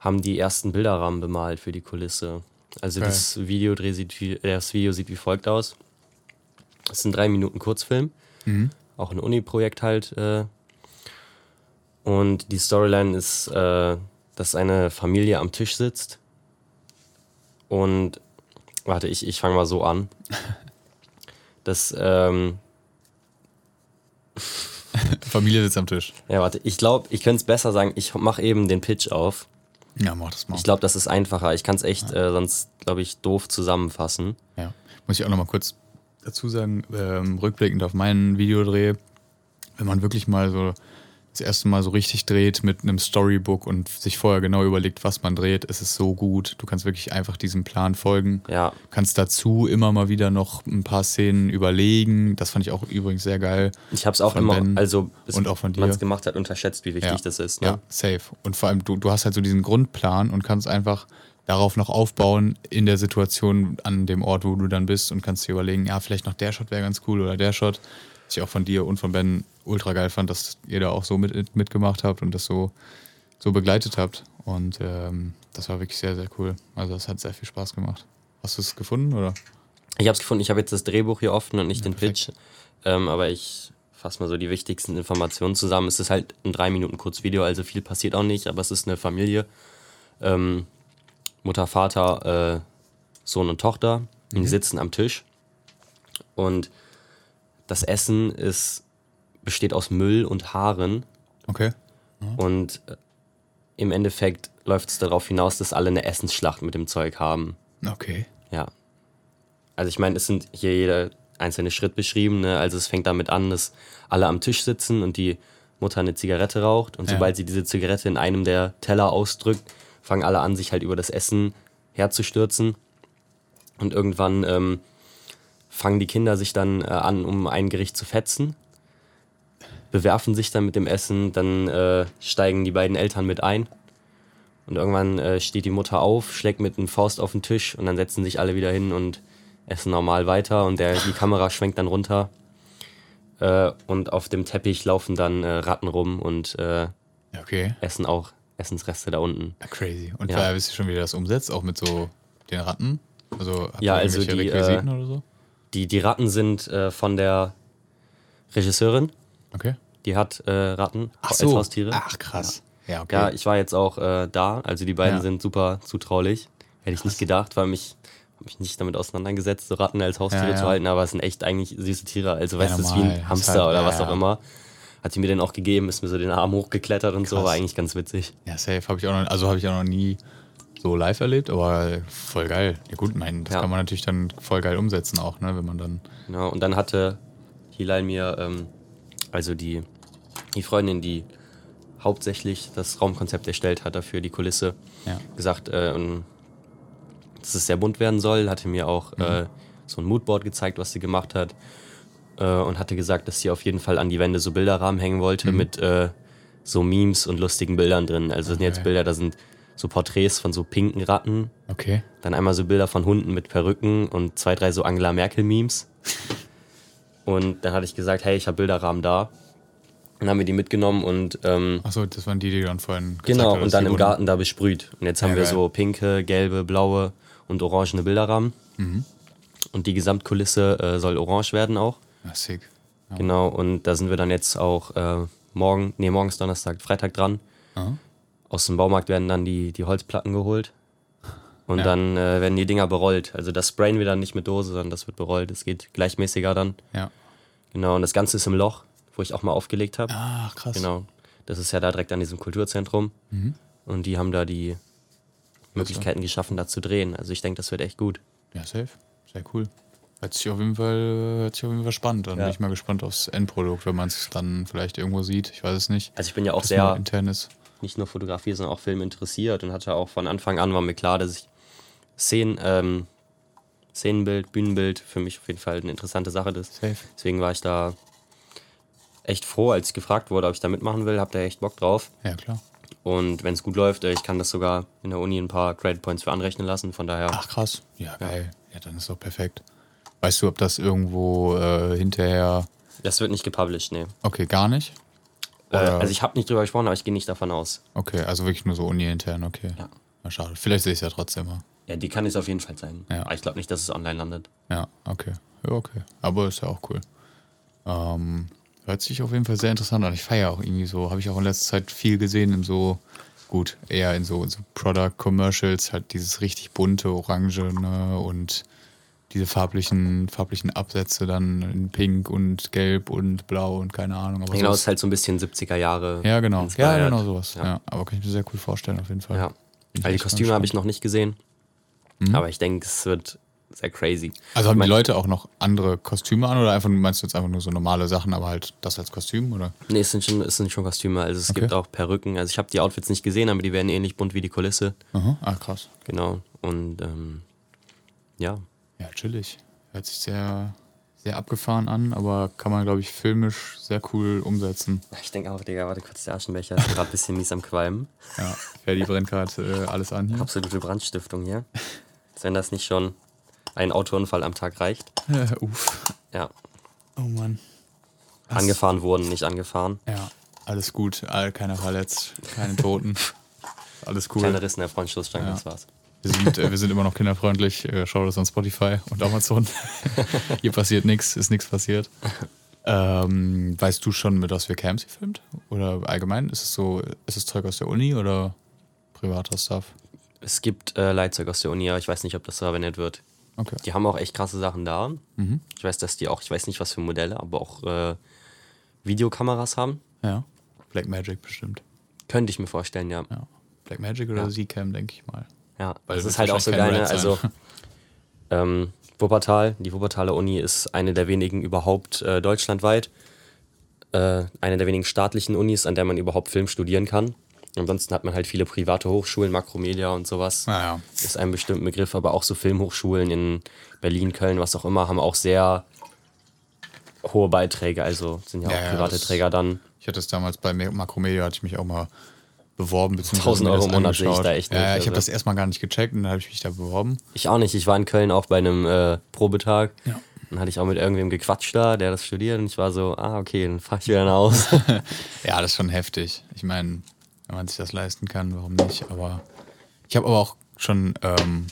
[0.00, 2.42] haben die ersten Bilderrahmen bemalt für die Kulisse.
[2.80, 3.08] Also Geil.
[3.08, 5.76] das Video, sieht wie, das Video sieht wie folgt aus.
[6.90, 8.10] Es ist ein drei Minuten Kurzfilm,
[8.44, 8.70] Mhm.
[8.96, 10.12] auch ein Uni-Projekt halt.
[10.16, 10.44] Äh,
[12.04, 13.96] und die Storyline ist, äh,
[14.36, 16.18] dass eine Familie am Tisch sitzt.
[17.68, 18.20] Und
[18.84, 20.08] warte, ich, ich fange mal so an.
[21.64, 22.58] Das, ähm,
[25.26, 26.12] Familie sitzt am Tisch.
[26.28, 27.92] ja, warte, ich glaube, ich könnte es besser sagen.
[27.94, 29.48] Ich mache eben den Pitch auf.
[29.96, 30.56] Ja, mach das mal.
[30.56, 31.54] Ich glaube, das ist einfacher.
[31.54, 34.36] Ich kann es echt äh, sonst, glaube ich, doof zusammenfassen.
[34.58, 34.74] Ja.
[35.06, 35.74] Muss ich auch noch mal kurz
[36.24, 38.94] dazu sagen, ähm, rückblickend auf meinen Videodreh,
[39.76, 40.72] wenn man wirklich mal so
[41.32, 45.20] das erste Mal so richtig dreht mit einem Storybook und sich vorher genau überlegt, was
[45.24, 46.54] man dreht, ist es so gut.
[46.58, 48.40] Du kannst wirklich einfach diesem Plan folgen.
[48.48, 52.36] Ja, Kannst dazu immer mal wieder noch ein paar Szenen überlegen.
[52.36, 53.72] Das fand ich auch übrigens sehr geil.
[53.90, 55.80] ich habe es auch immer, Ben also bis und auch von dir.
[55.80, 57.18] man es gemacht hat, unterschätzt, wie wichtig Ja.
[57.24, 57.62] das ist.
[57.62, 57.66] Ne?
[57.66, 58.20] Ja, safe.
[58.44, 61.08] Und vor allem, du, du hast halt so diesen Grundplan und kannst einfach
[61.46, 65.46] darauf noch aufbauen in der Situation an dem Ort, wo du dann bist und kannst
[65.46, 67.80] dir überlegen, ja, vielleicht noch der Shot wäre ganz cool oder der Shot.
[68.26, 71.04] Was ich auch von dir und von Ben ultra geil fand, dass ihr da auch
[71.04, 72.70] so mit, mitgemacht habt und das so,
[73.38, 74.24] so begleitet habt.
[74.44, 76.56] Und ähm, das war wirklich sehr, sehr cool.
[76.74, 78.06] Also das hat sehr viel Spaß gemacht.
[78.42, 79.34] Hast du es gefunden oder?
[79.98, 82.26] Ich habe es gefunden, ich habe jetzt das Drehbuch hier offen und nicht den perfekt.
[82.26, 82.36] Pitch.
[82.84, 85.88] Ähm, aber ich fasse mal so die wichtigsten Informationen zusammen.
[85.88, 88.86] Es ist halt ein drei Minuten Kurzvideo, also viel passiert auch nicht, aber es ist
[88.86, 89.46] eine Familie.
[90.20, 90.66] Ähm,
[91.44, 92.60] Mutter, Vater, äh,
[93.22, 94.02] Sohn und Tochter.
[94.34, 95.24] Und Die sitzen am Tisch.
[96.34, 96.70] Und
[97.68, 98.82] das Essen ist,
[99.42, 101.06] besteht aus Müll und Haaren.
[101.46, 101.70] Okay.
[102.36, 102.96] Und äh,
[103.76, 107.56] im Endeffekt läuft es darauf hinaus, dass alle eine Essensschlacht mit dem Zeug haben.
[107.86, 108.26] Okay.
[108.50, 108.66] Ja.
[109.76, 112.40] Also ich meine, es sind hier jeder einzelne Schritt beschrieben.
[112.40, 112.58] Ne?
[112.58, 113.72] Also es fängt damit an, dass
[114.08, 115.36] alle am Tisch sitzen und die
[115.80, 116.96] Mutter eine Zigarette raucht.
[116.98, 117.16] Und Ja.
[117.16, 119.62] sobald sie diese Zigarette in einem der Teller ausdrückt,
[120.04, 121.54] fangen alle an, sich halt über das Essen
[121.94, 122.76] herzustürzen.
[123.78, 124.80] Und irgendwann ähm,
[125.70, 128.54] fangen die Kinder sich dann äh, an, um ein Gericht zu fetzen,
[129.90, 133.66] bewerfen sich dann mit dem Essen, dann äh, steigen die beiden Eltern mit ein.
[134.66, 137.86] Und irgendwann äh, steht die Mutter auf, schlägt mit einem Faust auf den Tisch und
[137.86, 139.20] dann setzen sich alle wieder hin und
[139.66, 142.28] essen normal weiter und der, die Kamera schwenkt dann runter.
[143.40, 146.88] Äh, und auf dem Teppich laufen dann äh, Ratten rum und äh,
[147.40, 147.74] Okay.
[147.80, 149.56] essen auch Essensreste da unten.
[149.60, 150.12] Ja, crazy.
[150.18, 150.38] Und Ja.
[150.50, 150.54] ja.
[150.54, 151.50] wisst ihr schon, wie ihr das umsetzt?
[151.50, 152.08] Auch mit so
[152.50, 153.00] den Ratten?
[153.38, 155.22] Also habt Ja, ihr also die, Requisiten äh, oder so?
[155.74, 157.54] Die, die Ratten sind äh, von der
[158.54, 159.10] Regisseurin,
[159.52, 159.74] Okay.
[160.04, 161.56] die hat äh, Ratten als so.
[161.56, 161.90] Haustiere.
[161.92, 162.62] Ach, krass.
[162.86, 163.14] Ja, okay.
[163.16, 165.22] Ja, ich war jetzt auch äh, da, also die beiden Ja.
[165.22, 166.48] sind super zutraulich.
[166.82, 167.96] Hätte ich nicht gedacht, weil mich
[168.40, 170.56] mich nicht damit auseinandergesetzt, so Ratten als Haustiere Ja, ja.
[170.56, 172.32] zu halten, aber es sind echt eigentlich süße Tiere.
[172.34, 174.12] Also weißt du, es ist wie ein Hamster halt- oder ja, was auch ja.
[174.12, 174.38] immer.
[175.04, 177.44] Hat sie mir den auch gegeben, ist mir so den Arm hochgeklettert und so, Krass.
[177.44, 178.32] war eigentlich ganz witzig.
[178.46, 180.16] Ja, safe habe ich auch noch, also habe ich auch noch nie
[180.80, 182.78] so live erlebt, aber voll geil.
[182.90, 183.60] Ja gut, mein, das Ja.
[183.60, 186.00] kann man natürlich dann voll geil umsetzen auch, ne, wenn man dann.
[186.26, 187.18] Genau, und dann hatte
[187.70, 188.66] Hilal mir, ähm,
[189.30, 189.82] also die,
[190.54, 191.24] die Freundin, die
[192.02, 195.18] hauptsächlich das Raumkonzept erstellt hat dafür, die Kulisse, Ja.
[195.36, 195.92] gesagt, äh,
[197.40, 199.44] dass es sehr bunt werden soll, hatte mir auch äh,
[199.86, 201.54] so ein Moodboard gezeigt, was sie gemacht hat
[202.38, 205.20] äh, und hatte gesagt, dass sie auf jeden Fall an die Wände so Bilderrahmen hängen
[205.20, 206.08] wollte mit äh,
[206.62, 208.30] so Memes und lustigen Bildern drin.
[208.32, 208.84] Also das sind jetzt Okay.
[208.84, 209.36] Bilder, da sind
[209.76, 212.02] so Porträts von so pinken Ratten, Okay.
[212.22, 215.88] dann einmal so Bilder von Hunden mit Perücken und zwei, drei so Angela Merkel-Memes.
[217.24, 219.30] Und dann hatte ich gesagt, hey, ich habe Bilderrahmen da.
[220.20, 223.54] Dann haben wir die mitgenommen und ähm, Achso, das waren die, die dann vorhin genau,
[223.60, 224.90] und dann im wurden- Garten da besprüht.
[225.00, 225.52] Und jetzt haben Ja, wir geil.
[225.52, 227.12] so pinke, gelbe, blaue
[227.48, 228.52] und orangene Bilderrahmen.
[228.76, 229.04] Mhm.
[229.72, 231.98] Und die Gesamtkulisse äh, soll orange werden auch.
[232.24, 232.68] Ja, sick.
[233.10, 233.16] Ja.
[233.16, 237.38] Genau, und da sind wir dann jetzt auch äh, morgen, nee, morgens Donnerstag, Freitag dran.
[237.74, 237.96] Aha.
[238.48, 240.72] Aus dem Baumarkt werden dann die, die Holzplatten geholt.
[241.66, 241.84] Und Ja.
[241.84, 243.34] dann äh, werden die Dinger berollt.
[243.34, 245.50] Also das sprayen wir dann nicht mit Dose, sondern das wird berollt.
[245.50, 246.74] Es geht gleichmäßiger dann.
[246.92, 247.10] Ja.
[247.72, 248.84] Genau, und das Ganze ist im Loch,
[249.16, 250.12] wo ich auch mal aufgelegt habe.
[250.14, 250.74] Ach, krass.
[250.76, 251.04] Genau.
[251.46, 253.12] Das ist ja da direkt an diesem Kulturzentrum.
[253.30, 253.54] Mhm.
[253.86, 254.76] Und die haben da die
[255.74, 257.16] Möglichkeiten geschaffen, da zu drehen.
[257.16, 258.20] Also ich denke, das wird echt gut.
[258.54, 258.88] Ja, safe.
[259.32, 259.64] Sehr cool.
[260.20, 260.96] Hört sich auf jeden Fall,
[261.40, 262.38] hört sich auf jeden Fall spannend an.
[262.38, 262.44] Ja.
[262.44, 265.50] Bin ich mal gespannt aufs Endprodukt, wenn man es dann vielleicht irgendwo sieht.
[265.50, 266.12] Ich weiß es nicht.
[266.16, 267.50] Also ich bin ja auch sehr, intern ist.
[267.82, 270.94] nicht nur Fotografie, sondern auch Film interessiert und hatte auch von Anfang an war mir
[270.94, 271.48] klar, dass ich
[272.16, 273.06] Szenen, ähm,
[273.94, 276.74] Szenenbild, Bühnenbild für mich auf jeden Fall eine interessante Sache ist.
[276.76, 276.96] Safe.
[277.16, 277.92] Deswegen war ich da
[279.24, 281.76] echt froh, als ich gefragt wurde, ob ich da mitmachen will, hab da echt Bock
[281.76, 282.10] drauf.
[282.22, 282.60] Ja, klar.
[283.02, 285.74] Und wenn es gut läuft, äh, ich kann das sogar in der Uni ein paar
[285.74, 286.92] Credit Points für anrechnen lassen.
[286.92, 287.82] Von daher, Ach, krass.
[287.98, 288.50] Ja, geil.
[288.72, 289.62] Ja, dann ist doch perfekt.
[290.24, 292.66] Weißt du, ob das irgendwo äh, hinterher.
[293.02, 294.06] Das wird nicht gepublished, nee.
[294.22, 294.94] Okay, gar nicht?
[295.70, 297.82] Äh, also ich habe nicht drüber gesprochen, aber ich gehe nicht davon aus.
[297.92, 299.72] Okay, also wirklich nur so uni-intern, okay.
[299.78, 299.90] Ja.
[300.22, 300.52] Na, schade.
[300.54, 301.58] Vielleicht sehe ich es ja trotzdem mal.
[301.88, 303.04] Ja, die kann es auf jeden Fall sein.
[303.10, 303.20] Ja.
[303.20, 304.48] Aber ich glaube nicht, dass es online landet.
[304.70, 305.34] Ja, okay.
[305.66, 306.00] Ja, okay.
[306.22, 307.02] Aber ist ja auch cool.
[307.84, 308.46] Ähm,
[308.86, 310.14] hört sich auf jeden Fall sehr interessant an.
[310.14, 312.98] Ich feiere auch irgendwie so, habe ich auch in letzter Zeit viel gesehen in so,
[313.48, 318.64] gut, eher in so, so Product Commercials, halt dieses richtig bunte, orange, ne, und
[319.34, 324.42] diese farblichen, farblichen Absätze dann in Pink und Gelb und Blau und keine Ahnung.
[324.42, 326.20] Aber Genau, ist halt so ein bisschen 70er Jahre.
[326.24, 326.58] ja, genau.
[326.58, 327.04] Ja, inspired.
[327.10, 327.54] genau sowas.
[327.54, 327.64] Ja.
[327.64, 327.80] Ja.
[327.86, 329.36] aber kann ich mir sehr cool vorstellen, auf jeden Fall.
[329.36, 329.50] Ja.
[330.00, 331.36] Weil die echt Kostüme habe ich noch nicht gesehen.
[332.32, 333.38] Aber ich denke, es wird
[333.70, 334.32] sehr crazy.
[334.54, 337.26] Also haben Ich mein- die Leute auch noch andere Kostüme an oder einfach meinst du
[337.26, 339.72] jetzt einfach nur so normale Sachen, aber halt das als Kostüm oder?
[339.88, 341.20] Nee, es sind schon, es sind schon Kostüme.
[341.22, 341.60] Also es Okay.
[341.62, 342.38] gibt auch Perücken.
[342.38, 344.94] Also ich habe die Outfits nicht gesehen, aber die werden ähnlich bunt wie die Kulisse.
[345.12, 345.36] Aha.
[345.42, 345.88] Ah, krass.
[346.04, 346.40] Genau.
[346.62, 347.42] Und ähm,
[348.38, 348.58] ja.
[348.98, 349.58] Ja, chillig.
[349.92, 350.74] Hört sich sehr,
[351.16, 355.00] sehr abgefahren an, aber kann man, glaube ich, filmisch sehr cool umsetzen.
[355.22, 358.08] Ich denke auch, Digga, warte kurz, der Aschenbecher ist gerade ein bisschen mies am Qualmen.
[358.36, 360.40] Ja, Ferdi brennt gerade äh, alles an hier.
[360.40, 361.64] Absolute Brandstiftung hier.
[362.34, 363.14] Als wenn das nicht schon
[363.74, 365.10] ein Autounfall am Tag reicht.
[365.28, 366.14] Äh, uff.
[366.32, 366.50] Ja.
[367.16, 367.58] Oh Mann.
[368.48, 368.58] Was?
[368.58, 370.00] Angefahren wurden, nicht angefahren.
[370.06, 370.30] Ja,
[370.66, 371.24] alles gut.
[371.28, 373.14] All, keiner verletzt, keine Toten.
[374.06, 374.42] alles cool.
[374.42, 375.52] Kleine Riss in der Frontstoßstange, Ja.
[375.52, 375.86] das war's.
[376.24, 377.84] Wir sind, äh, wir sind immer noch kinderfreundlich.
[377.86, 379.66] Äh, schaut uns an Spotify und Amazon.
[380.62, 382.08] Hier passiert nichts, ist nichts passiert.
[382.86, 385.40] Ähm, weißt du schon, mit was wir Camps filmt?
[385.70, 386.48] Oder allgemein?
[386.48, 388.54] Ist es so, ist es Zeug aus der Uni oder
[389.14, 389.92] privater Stuff?
[390.40, 393.22] Es gibt äh, Leitzeug aus der Uni, aber ich weiß nicht, ob das verwendet wird.
[393.56, 393.76] Okay.
[393.84, 395.12] Die haben auch echt krasse Sachen da.
[395.36, 395.60] Mhm.
[395.78, 398.16] Ich weiß, dass die auch, ich weiß nicht, was für Modelle, aber auch äh,
[399.04, 400.00] Videokameras haben.
[400.22, 400.44] Ja.
[400.90, 401.82] Black Magic bestimmt.
[402.28, 403.24] Könnte ich mir vorstellen, ja.
[403.30, 403.46] Ja.
[403.84, 404.50] Black Magic oder Ja.
[404.50, 405.46] Z-Cam, denke ich mal.
[405.78, 406.92] Ja, Weil das ist halt auch so geil.
[406.92, 407.08] Ne?
[407.08, 407.38] Also
[408.50, 413.10] ähm, Wuppertal, die Wuppertaler Uni ist eine der wenigen überhaupt äh, deutschlandweit.
[414.12, 417.34] Äh, eine der wenigen staatlichen Unis, an der man überhaupt Film studieren kann.
[417.76, 420.66] Ansonsten hat man halt viele private Hochschulen, Makromedia und sowas.
[420.68, 421.00] Naja.
[421.14, 423.60] Ist ein bestimmter Begriff, aber auch so Filmhochschulen in
[424.00, 425.84] Berlin, Köln, was auch immer, haben auch sehr
[427.32, 428.04] hohe Beiträge.
[428.04, 429.80] Also sind ja auch Ja, ja, private das- Träger dann.
[429.98, 432.06] Ich hatte es damals bei Me- Makromedia, hatte ich mich auch mal
[432.76, 433.16] beworben.
[433.16, 435.06] beziehungsweise 1000 mir Euro im Monat sehe ich da echt nicht, ja, ich also.
[435.06, 437.18] habe das erstmal gar nicht gecheckt und dann habe ich mich da beworben.
[437.34, 437.74] Ich auch nicht.
[437.74, 439.92] Ich war in Köln auch bei einem äh, Probetag.
[440.04, 440.20] Ja.
[440.50, 442.58] Dann hatte ich auch mit irgendwem gequatscht da, der das studiert.
[442.58, 444.82] Und ich war so, ah, okay, dann fahr ich wieder nach Hause.
[445.44, 446.42] Ja, das ist schon heftig.
[446.54, 447.02] Ich meine,
[447.48, 449.04] wenn man sich das leisten kann, warum nicht?
[449.10, 449.40] Aber
[450.08, 451.66] ich habe aber auch schon, ähm,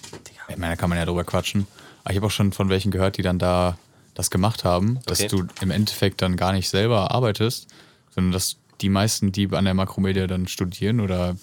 [0.49, 1.67] ich meine, da kann man ja drüber quatschen,
[2.05, 3.77] aber ich habe auch schon von welchen gehört, die dann da
[4.15, 5.29] das gemacht haben, dass Okay.
[5.29, 7.69] du im Endeffekt dann gar nicht selber arbeitest,
[8.15, 11.37] sondern dass die meisten, die an der Makromedia dann studieren oder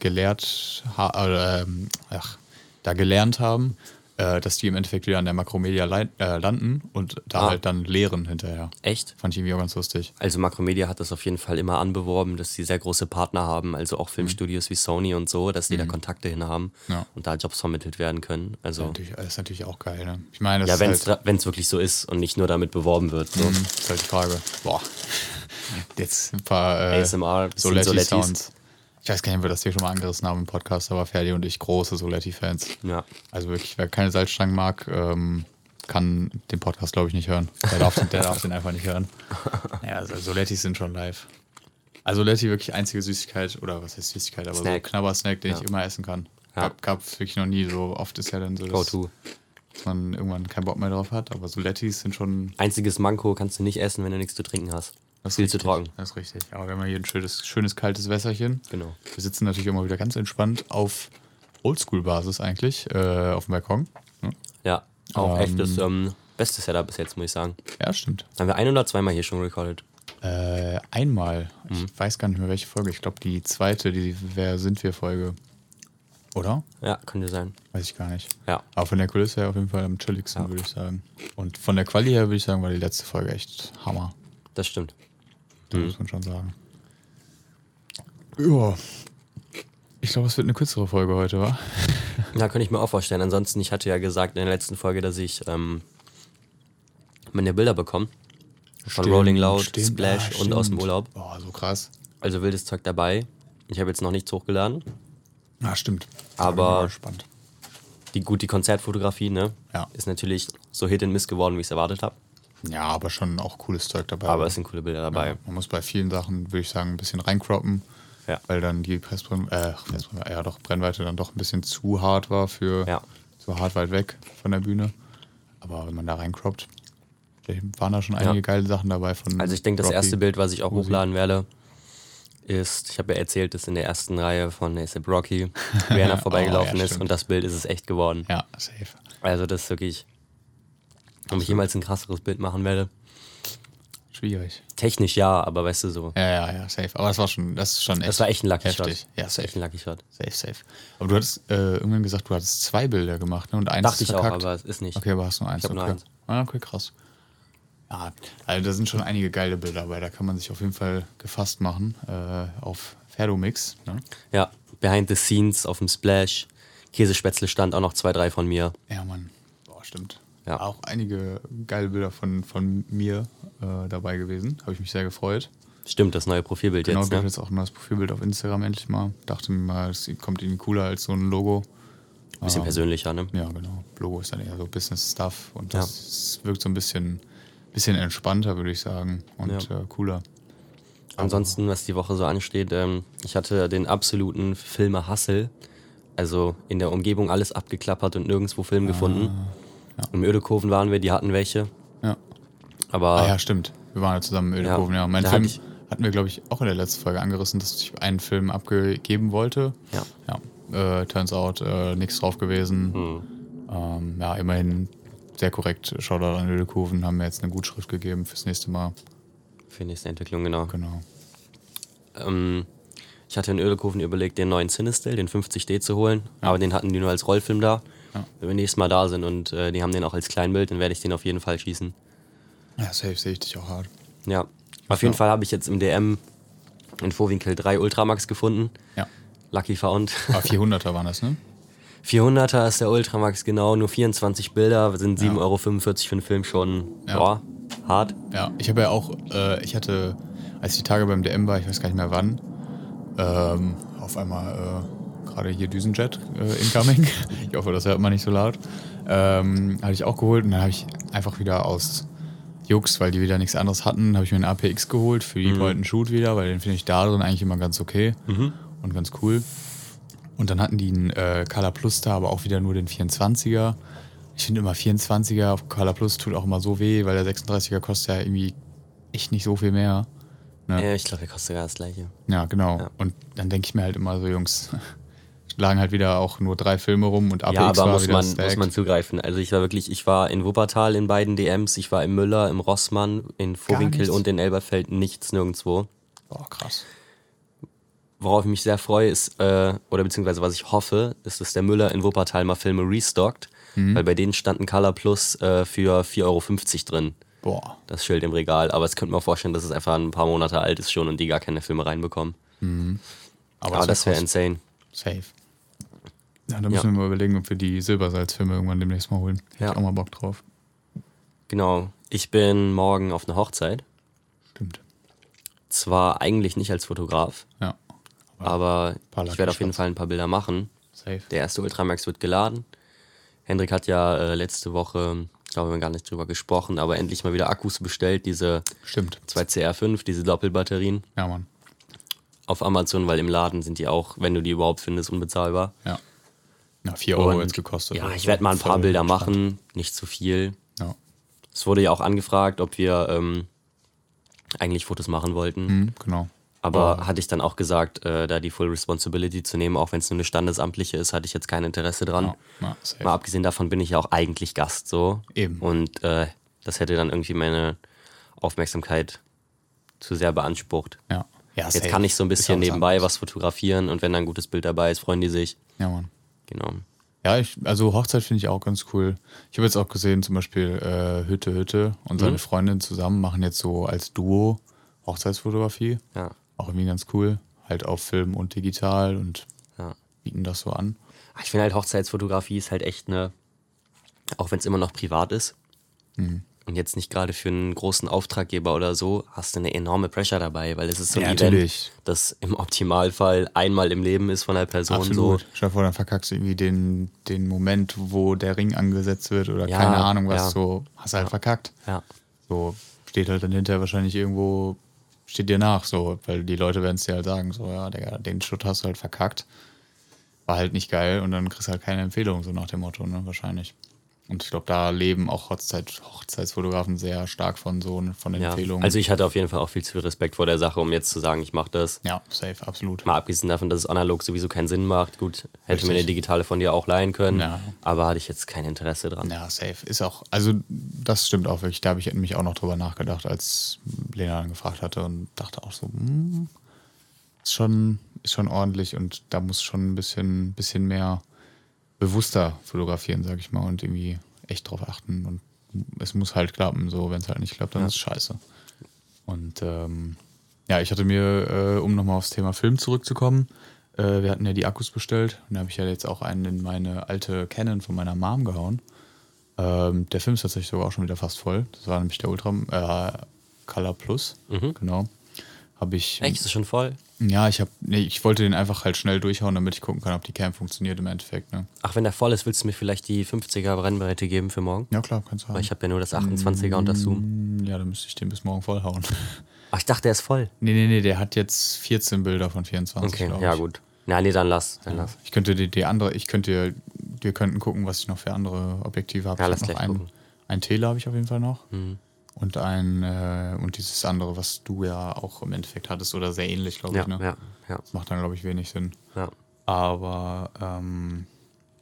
[0.00, 2.36] gelehrt ähm, ach,
[2.82, 3.76] da gelernt haben,
[4.16, 5.86] äh, dass die im Endeffekt wieder an der Makromedia
[6.18, 7.50] äh, landen und da Ah.
[7.50, 8.70] halt dann lehren hinterher.
[8.82, 9.14] Echt?
[9.18, 10.12] Fand ich irgendwie auch ganz lustig.
[10.18, 13.74] Also Makromedia hat das auf jeden Fall immer anbeworben, dass sie sehr große Partner haben,
[13.74, 16.94] also auch Filmstudios wie Sony und so, dass die da Kontakte hin haben Mhm.
[16.94, 17.06] Ja.
[17.14, 18.56] und da Jobs vermittelt werden können.
[18.62, 20.20] Also Natürlich, das ist natürlich auch geil, ne?
[20.32, 22.70] Ich meine, das ja, wenn ist, halt, es wirklich so ist und nicht nur damit
[22.72, 23.28] beworben wird.
[23.32, 23.42] So.
[23.44, 24.40] Mhm, ist halt die Frage.
[24.62, 24.80] Boah.
[25.96, 28.08] Jetzt ein paar äh, ASMR, Soletti Solettis.
[28.08, 28.52] Sounds.
[29.02, 31.04] Ich weiß gar nicht, ob wir das hier schon mal angerissen haben im Podcast, aber
[31.04, 32.68] Ferdi und ich große Soletti-Fans.
[32.82, 33.04] Ja.
[33.30, 35.44] Also wirklich, wer keine Salzstangen mag, ähm,
[35.86, 37.50] kann den Podcast, glaube ich, nicht hören.
[37.70, 39.06] Der darf, den- der darf den einfach nicht hören.
[39.86, 41.26] Ja, also Solettis sind schon live.
[42.02, 44.86] Also Soletti wirklich einzige Süßigkeit, oder was heißt Süßigkeit, aber Snack.
[44.86, 45.58] so Knabbersnack, den Ja.
[45.58, 46.26] ich immer essen kann.
[46.56, 46.62] Ja.
[46.62, 47.64] Gab, gab es wirklich noch nie.
[47.68, 51.32] So oft ist ja dann so, dass, dass man irgendwann keinen Bock mehr drauf hat.
[51.34, 54.72] Aber Solettis sind schon Einziges Manko kannst du nicht essen, wenn du nichts zu trinken
[54.72, 54.94] hast.
[55.24, 55.62] Das ist Viel zu richtig.
[55.62, 55.88] trocken.
[55.96, 56.42] Das ist richtig.
[56.52, 58.60] Aber wir haben hier ein schönes, schönes kaltes Wässerchen.
[58.70, 58.94] Genau.
[59.14, 61.10] Wir sitzen natürlich immer wieder ganz entspannt auf
[61.64, 63.88] Oldschool-Basis eigentlich, äh, auf dem Balkon.
[64.20, 64.30] Hm?
[64.64, 64.82] Ja,
[65.14, 67.56] auch Ähm, echt das ähm, beste Setup bis jetzt, muss ich sagen.
[67.80, 68.26] Ja, stimmt.
[68.38, 69.82] Haben wir ein oder zweimal hier schon recorded.
[70.20, 71.86] Äh, einmal, Mhm.
[71.86, 72.90] ich weiß gar nicht mehr welche Folge.
[72.90, 75.34] Ich glaube, die zweite, die Wer sind wir Folge.
[76.34, 76.62] Oder?
[76.82, 77.54] Ja, könnte sein.
[77.72, 78.28] Weiß ich gar nicht.
[78.46, 78.62] Ja.
[78.74, 80.48] Aber von der Kulisse her auf jeden Fall am chilligsten, Ja.
[80.50, 81.02] würde ich sagen.
[81.36, 84.14] Und von der Quali her würde ich sagen, war die letzte Folge echt Hammer.
[84.54, 84.94] Das stimmt.
[85.74, 86.54] Das muss man schon sagen.
[88.38, 88.74] Ja.
[90.00, 91.58] Ich glaube, es wird eine kürzere Folge heute, wa?
[92.36, 93.22] Ja, könnte ich mir auch vorstellen.
[93.22, 95.82] Ansonsten, ich hatte ja gesagt in der letzten Folge, dass ich ähm,
[97.32, 98.08] meine Bilder bekomme.
[98.86, 99.86] Von Stimmt, Rolling Loud, stimmt.
[99.86, 100.78] Splash Ah, und aus dem.
[100.80, 101.12] Urlaub.
[101.14, 101.90] Boah, so krass.
[102.20, 103.24] Also wildes Zeug dabei.
[103.68, 104.84] Ich habe jetzt noch nichts hochgeladen.
[105.62, 106.06] Ah, stimmt.
[106.36, 107.24] Aber- gespannt.
[108.14, 109.52] Die, gut, die Konzertfotografie, ne?
[109.72, 109.88] Ja.
[109.92, 112.14] Ist natürlich so Hit and Miss geworden, wie ich es erwartet habe.
[112.70, 114.28] Ja, aber schon auch cooles Zeug dabei.
[114.28, 115.28] Aber es sind coole Bilder dabei.
[115.28, 117.82] ja, man muss bei vielen Sachen, würde ich sagen, ein bisschen reinkroppen,
[118.26, 118.40] Ja.
[118.46, 119.76] weil dann die Pressbrennweite,
[120.24, 123.00] äh, ja doch, Brennweite dann doch ein bisschen zu hart war für Ja.
[123.38, 124.92] zu hart weit weg von der Bühne.
[125.60, 126.68] Aber wenn man da reinkroppt,
[127.78, 129.38] waren da schon einige geile Sachen dabei von.
[129.40, 129.96] Also ich denke, das Rocky.
[129.96, 130.86] erste Bild, was ich auch Uzi.
[130.86, 131.44] hochladen werde,
[132.46, 135.50] ist, ich habe ja erzählt, dass in der ersten Reihe von ASAP Rocky
[135.90, 138.26] Rihanna vorbeigelaufen Oh, ja, ist und das Bild ist es echt geworden.
[138.28, 138.86] Ja, safe.
[139.22, 140.04] Also das ist wirklich,
[141.30, 142.88] ob ich jemals ein krasseres Bild machen werde.
[144.12, 144.62] Schwierig.
[144.76, 146.12] Technisch ja, aber weißt du so.
[146.16, 146.90] Ja, ja, ja, safe.
[146.94, 148.08] Aber das war schon, das ist schon echt.
[148.08, 149.00] Das war echt ein Lucky heftig.
[149.00, 149.08] Shot.
[149.16, 149.64] Ja, Das war echt safe.
[149.64, 150.04] ein Lucky Shot.
[150.10, 150.64] Safe, safe.
[151.00, 153.58] Aber du hattest äh, irgendwann gesagt, du hattest zwei Bilder gemacht, ne?
[153.58, 154.44] Und eins Dachte ist ich auch, verkackt.
[154.44, 154.96] aber es ist nicht.
[154.96, 155.64] Okay, aber hast nur eins.
[155.64, 155.80] Ich hab okay.
[155.86, 156.04] nur eins.
[156.28, 156.92] Ah, okay, krass.
[157.90, 158.12] Ja,
[158.46, 160.00] also da sind schon einige geile Bilder dabei.
[160.00, 163.76] Da kann man sich auf jeden Fall gefasst machen äh, auf Ferdomix.
[163.84, 163.96] Ne?
[164.32, 166.46] Ja, behind the scenes auf dem Splash.
[166.92, 168.72] Käsespätzle stand auch noch zwei, drei von mir.
[168.88, 169.30] Ja, Mann.
[169.66, 170.20] Boah, stimmt.
[170.46, 170.60] Ja.
[170.60, 173.22] Auch einige geile Bilder von, von mir
[173.62, 174.58] äh, dabei gewesen.
[174.62, 175.50] Habe ich mich sehr gefreut.
[175.86, 177.26] Stimmt, das neue Profilbild Genau, jetzt, habe ne?
[177.28, 179.12] jetzt auch ein neues Profilbild auf Instagram endlich mal.
[179.26, 181.62] Dachte mir mal, es kommt irgendwie cooler als so ein Logo.
[182.42, 182.64] Bisschen Ah.
[182.64, 183.26] persönlicher, ne?
[183.32, 183.84] Ja, genau.
[183.98, 187.20] Logo ist dann eher so Business-Stuff und das wirkt so ein bisschen,
[187.72, 189.22] bisschen entspannter, würde ich sagen.
[189.38, 189.80] Und Ja.
[189.80, 190.22] äh, cooler.
[191.16, 195.48] Ansonsten, was die Woche so ansteht, ähm, ich hatte den absoluten Filme-Hassel.
[196.16, 199.30] Also in der Umgebung alles abgeklappert und nirgendwo Film gefunden.
[199.98, 200.04] Ja.
[200.12, 201.68] Im Ödekoven waren wir, die hatten welche.
[202.02, 202.16] Ja.
[202.90, 203.72] Aber Ah ja, stimmt.
[203.92, 205.02] Wir waren ja zusammen im Ödekoven, ja.
[205.02, 205.48] Ja, Mein Film
[205.90, 209.30] hatten wir, glaube ich, auch in der letzten Folge angerissen, dass ich einen Film abgegeben
[209.32, 209.72] wollte.
[209.92, 210.02] ja.
[210.28, 210.40] Ja.
[210.72, 212.94] Äh, turns out, äh, nichts drauf gewesen.
[212.94, 213.22] Hm.
[213.70, 214.88] Ähm, ja, immerhin
[215.36, 215.94] sehr korrekt.
[215.98, 218.92] Shoutout an Ödekoven, haben mir jetzt eine Gutschrift gegeben fürs nächste Mal.
[219.68, 220.64] für die nächste Entwicklung, genau.
[220.66, 221.00] Genau.
[222.16, 222.64] Ähm,
[223.28, 226.22] ich hatte in Ödekoven überlegt, den neuen Cinestill, den 50D zu holen.
[226.40, 227.82] Aber den hatten die nur als Rollfilm da.
[228.14, 228.24] Ja.
[228.40, 230.78] Wenn wir nächstes Mal da sind und äh, die haben den auch als Kleinbild, dann
[230.78, 231.92] werde ich den auf jeden Fall schießen.
[232.78, 233.86] Ja, safe sehe ich dich auch hart.
[234.26, 234.46] Ja.
[234.88, 235.14] Auf jeden.
[235.14, 236.18] Fall habe ich jetzt im DM
[237.02, 238.70] in Vorwinkel 3 Ultramax gefunden.
[238.96, 239.06] Ja.
[239.50, 240.12] Lucky found.
[240.28, 241.36] Aber 400er waren das, ne?
[242.04, 245.36] 400er ist der Ultramax genau, nur 24 Bilder, sind 7,45 Ja.
[245.38, 247.16] Euro für einen Film schon Ja.
[247.18, 247.42] boah,
[247.88, 248.14] hart.
[248.32, 250.16] Ja, ich habe ja auch, äh, ich hatte,
[250.60, 252.40] als ich die Tage beim DM war, ich weiß gar nicht mehr wann,
[253.16, 254.93] ähm, auf einmal äh,
[255.34, 257.06] gerade hier Düsenjet äh, incoming.
[257.50, 258.58] ich hoffe, das hört man nicht so laut.
[259.06, 262.06] Ähm, hatte ich auch geholt und dann habe ich einfach wieder aus
[262.66, 265.52] Jux, weil die wieder nichts anderes hatten, habe ich mir einen APX geholt für die
[265.52, 268.14] Point and Shoot wieder, weil den finde ich da drin eigentlich immer ganz okay
[268.82, 269.42] und ganz cool.
[270.36, 273.74] Und dann hatten die einen äh, Color Plus da, aber auch wieder nur den 24er.
[274.36, 277.80] Ich finde immer 24er auf Color Plus tut auch immer so weh, weil der 36er
[277.80, 278.54] kostet ja irgendwie
[279.12, 280.06] echt nicht so viel mehr.
[280.66, 280.82] Ne?
[280.82, 282.06] Äh, ich glaube, der kostet sogar das gleiche.
[282.26, 282.78] Ja, genau.
[282.78, 282.90] Ja.
[282.98, 284.70] Und dann denke ich mir halt immer so, Jungs,
[285.56, 288.12] lagen halt wieder auch nur drei Filme rum und APX Ja, aber war muss wieder
[288.14, 288.48] man, stacked.
[288.50, 289.20] muss man zugreifen.
[289.20, 292.48] Also ich war wirklich, ich war in Wuppertal in beiden DMs, ich war im Müller,
[292.50, 295.86] im Rossmann, in Vorwinkel und in Elberfeld, nichts nirgendwo.
[296.28, 296.84] Boah, krass.
[298.20, 301.62] Worauf ich mich sehr freue, ist, äh, oder beziehungsweise was ich hoffe, ist, dass der
[301.62, 303.96] Müller in Wuppertal mal Filme restockt, Mhm.
[303.96, 306.42] weil bei denen standen Color Plus äh, für 4,50 Euro
[306.86, 307.14] drin.
[307.42, 307.76] Boah.
[307.88, 308.70] Das Schild im Regal.
[308.70, 311.08] Aber es könnte mir auch vorstellen, dass es einfach ein paar Monate alt ist schon
[311.08, 312.34] und die gar keine Filme reinbekommen.
[313.60, 314.22] Aber, Aber das wäre krass.
[314.22, 314.56] insane.
[314.92, 315.20] Safe.
[316.50, 316.92] Ja, da müssen Ja.
[316.92, 319.40] wir mal überlegen, ob wir die Silbersalzfilme irgendwann demnächst mal holen.
[319.52, 319.70] Hätte Ja.
[319.72, 320.42] ich auch mal Bock drauf.
[321.48, 321.90] Genau.
[322.10, 323.82] Ich bin morgen auf einer Hochzeit.
[324.50, 324.80] Stimmt.
[325.68, 327.74] Zwar eigentlich nicht als Fotograf, Ja.
[328.38, 330.70] aber Paar ich werde auf jeden Fall ein paar Bilder machen.
[330.92, 331.22] Safe.
[331.30, 332.64] Der erste Ultramax wird geladen.
[333.42, 337.24] Hendrik hat ja äh, letzte Woche, glaube wir haben gar nicht drüber gesprochen, aber endlich
[337.24, 339.20] mal wieder Akkus bestellt, diese Stimmt.
[339.26, 341.46] 2CR5, diese Doppelbatterien Ja, Mann.
[342.46, 345.72] auf Amazon, weil im Laden sind die auch, wenn du die überhaupt findest, unbezahlbar.
[345.84, 345.98] Ja.
[346.84, 347.96] Na, 4 Euro jetzt gekostet.
[347.96, 350.52] Ja, ich werde mal ein paar Bilder machen, nicht zu viel.
[350.78, 350.94] Ja.
[351.52, 353.46] Es wurde ja auch angefragt, ob wir ähm,
[354.58, 355.66] eigentlich Fotos machen wollten.
[355.66, 356.28] Mhm, genau.
[356.60, 357.06] Aber Boah.
[357.06, 360.08] hatte ich dann auch gesagt, äh, da die Full Responsibility zu nehmen, auch wenn es
[360.08, 362.26] nur eine standesamtliche ist, hatte ich jetzt kein Interesse dran.
[362.60, 363.04] Ja, ja, safe.
[363.04, 365.20] Mal abgesehen davon bin ich ja auch eigentlich Gast so.
[365.34, 365.58] Eben.
[365.60, 366.26] Und äh,
[366.64, 367.76] das hätte dann irgendwie meine
[368.40, 369.20] Aufmerksamkeit
[370.00, 370.98] zu sehr beansprucht.
[371.10, 371.26] Ja.
[371.54, 371.88] ja Jetzt safe.
[371.88, 374.90] kann ich so ein bisschen nebenbei was fotografieren und wenn da ein gutes Bild dabei
[374.90, 375.58] ist, freuen die sich.
[375.78, 376.08] Ja, Mann.
[376.46, 376.70] Genau.
[377.24, 379.14] Ja, ich, also Hochzeit finde ich auch ganz cool.
[379.50, 382.38] Ich habe jetzt auch gesehen, zum Beispiel äh, Hütte Hütte und seine Mhm.
[382.38, 384.60] Freundin zusammen machen jetzt so als Duo
[385.06, 385.98] Hochzeitsfotografie.
[386.14, 386.30] Ja.
[386.56, 387.38] Auch irgendwie ganz cool.
[387.68, 389.46] Halt auf Film und digital und
[389.78, 389.94] ja.
[390.22, 390.96] bieten das so an.
[391.34, 393.32] Ah, Ich finde halt Hochzeitsfotografie ist halt echt eine,
[394.36, 395.54] auch wenn es immer noch privat ist
[396.16, 396.42] Mhm.
[396.66, 400.38] Und jetzt nicht gerade für einen großen Auftraggeber oder so, hast du eine enorme Pressure
[400.38, 401.92] dabei, weil es ist so ein Ja, Event, natürlich.
[402.04, 405.40] das im Optimalfall einmal im Leben ist von der Person Absolut.
[405.40, 405.46] so.
[405.52, 409.50] Stell dir vor, dann verkackst du irgendwie den, den Moment, wo der Ring angesetzt wird
[409.50, 410.50] oder Ja, keine Ahnung was ja.
[410.50, 410.84] so.
[410.96, 411.72] Hast halt verkackt.
[411.86, 412.02] Ja.
[412.48, 412.74] So
[413.06, 414.76] steht halt dann hinterher wahrscheinlich irgendwo,
[415.26, 418.18] steht dir nach, so, weil die Leute werden es dir halt sagen, so, ja, Digga,
[418.18, 419.44] den Schutt hast du halt verkackt.
[420.46, 423.06] War halt nicht geil und dann kriegst du halt keine Empfehlung, so nach dem Motto,
[423.06, 423.74] ne, wahrscheinlich.
[424.26, 428.50] Und ich glaube, da leben auch Hochzeit, Hochzeitsfotografen sehr stark von so von Ja.
[428.52, 428.82] Empfehlungen.
[428.82, 430.90] Also ich hatte auf jeden Fall auch viel zu viel Respekt vor der Sache, um
[430.92, 432.00] jetzt zu sagen, ich mache das.
[432.04, 433.04] ja, safe, absolut.
[433.04, 435.18] Mal abgesehen davon, dass es analog sowieso keinen Sinn macht.
[435.18, 436.06] Gut, hätte mir eine Richtig.
[436.16, 437.60] digitale von dir auch leihen können, Ja.
[437.82, 439.28] aber hatte ich jetzt kein Interesse dran.
[439.30, 439.84] Ja, safe.
[439.84, 441.82] Ist auch, also das stimmt auch wirklich.
[441.82, 443.78] Da habe ich nämlich auch noch drüber nachgedacht, als
[444.14, 446.48] Lena dann gefragt hatte und dachte auch so, hm,
[447.42, 451.20] ist schon, ist schon ordentlich und da muss schon ein bisschen, bisschen mehr
[452.06, 455.24] bewusster fotografieren, sag ich mal, und irgendwie echt drauf achten.
[455.26, 455.40] Und
[456.00, 456.90] es muss halt klappen.
[456.90, 457.88] So, wenn es halt nicht klappt, dann Ja.
[457.88, 458.38] ist es scheiße.
[459.26, 460.16] Und ähm,
[460.68, 463.48] ja, ich hatte mir, äh, um nochmal aufs Thema Film zurückzukommen,
[463.96, 466.44] äh, wir hatten ja die Akkus bestellt und da habe ich ja jetzt auch einen
[466.44, 468.80] in meine alte Canon von meiner Mom gehauen.
[469.56, 471.66] Ähm, der Film ist tatsächlich sogar auch schon wieder fast voll.
[471.72, 473.24] Das war nämlich der Ultra äh,
[473.66, 474.36] Color Plus.
[474.48, 475.04] Genau.
[475.80, 476.22] Habe ich.
[476.22, 476.92] Echt, ist es schon voll?
[477.18, 480.14] Ja, ich habe, nee, ich wollte den einfach halt schnell durchhauen, damit ich gucken kann,
[480.14, 481.52] ob die Cam funktioniert im Endeffekt.
[481.52, 481.66] Ne?
[481.82, 484.86] Ach, wenn der voll ist, willst du mir vielleicht die 50er Brennweite geben für morgen?
[484.90, 485.54] Ja klar, kannst du haben.
[485.54, 487.64] Weil ich habe ja nur das 28er und das Zoom.
[487.64, 489.02] Ja, dann müsste ich den bis morgen vollhauen.
[489.70, 490.48] Ach, ich dachte, der ist voll.
[490.60, 493.12] nee, nee, nee, der hat jetzt 14 Bilder von 24.
[493.12, 493.80] Okay, ja gut.
[494.06, 494.80] Na, nee, dann lass.
[494.84, 495.16] Dann lass.
[495.24, 496.74] Ich könnte die, die andere, ich könnte,
[497.20, 499.40] wir könnten gucken, was ich noch für andere Objektive habe.
[499.42, 500.12] Ja, ich lass hab noch gleich ein, gucken.
[500.46, 501.70] ein Tele habe ich auf jeden Fall noch.
[501.70, 501.98] Mhm.
[502.34, 506.48] Und ein, äh, und dieses andere, was du ja auch im Endeffekt hattest, oder sehr
[506.48, 507.08] ähnlich, glaube Ja, ich.
[507.08, 507.18] Ne?
[507.20, 507.36] ja,
[507.68, 508.92] ja, Das macht dann, glaube ich, wenig Sinn.
[509.14, 509.28] ja.
[509.66, 511.26] Aber, ähm,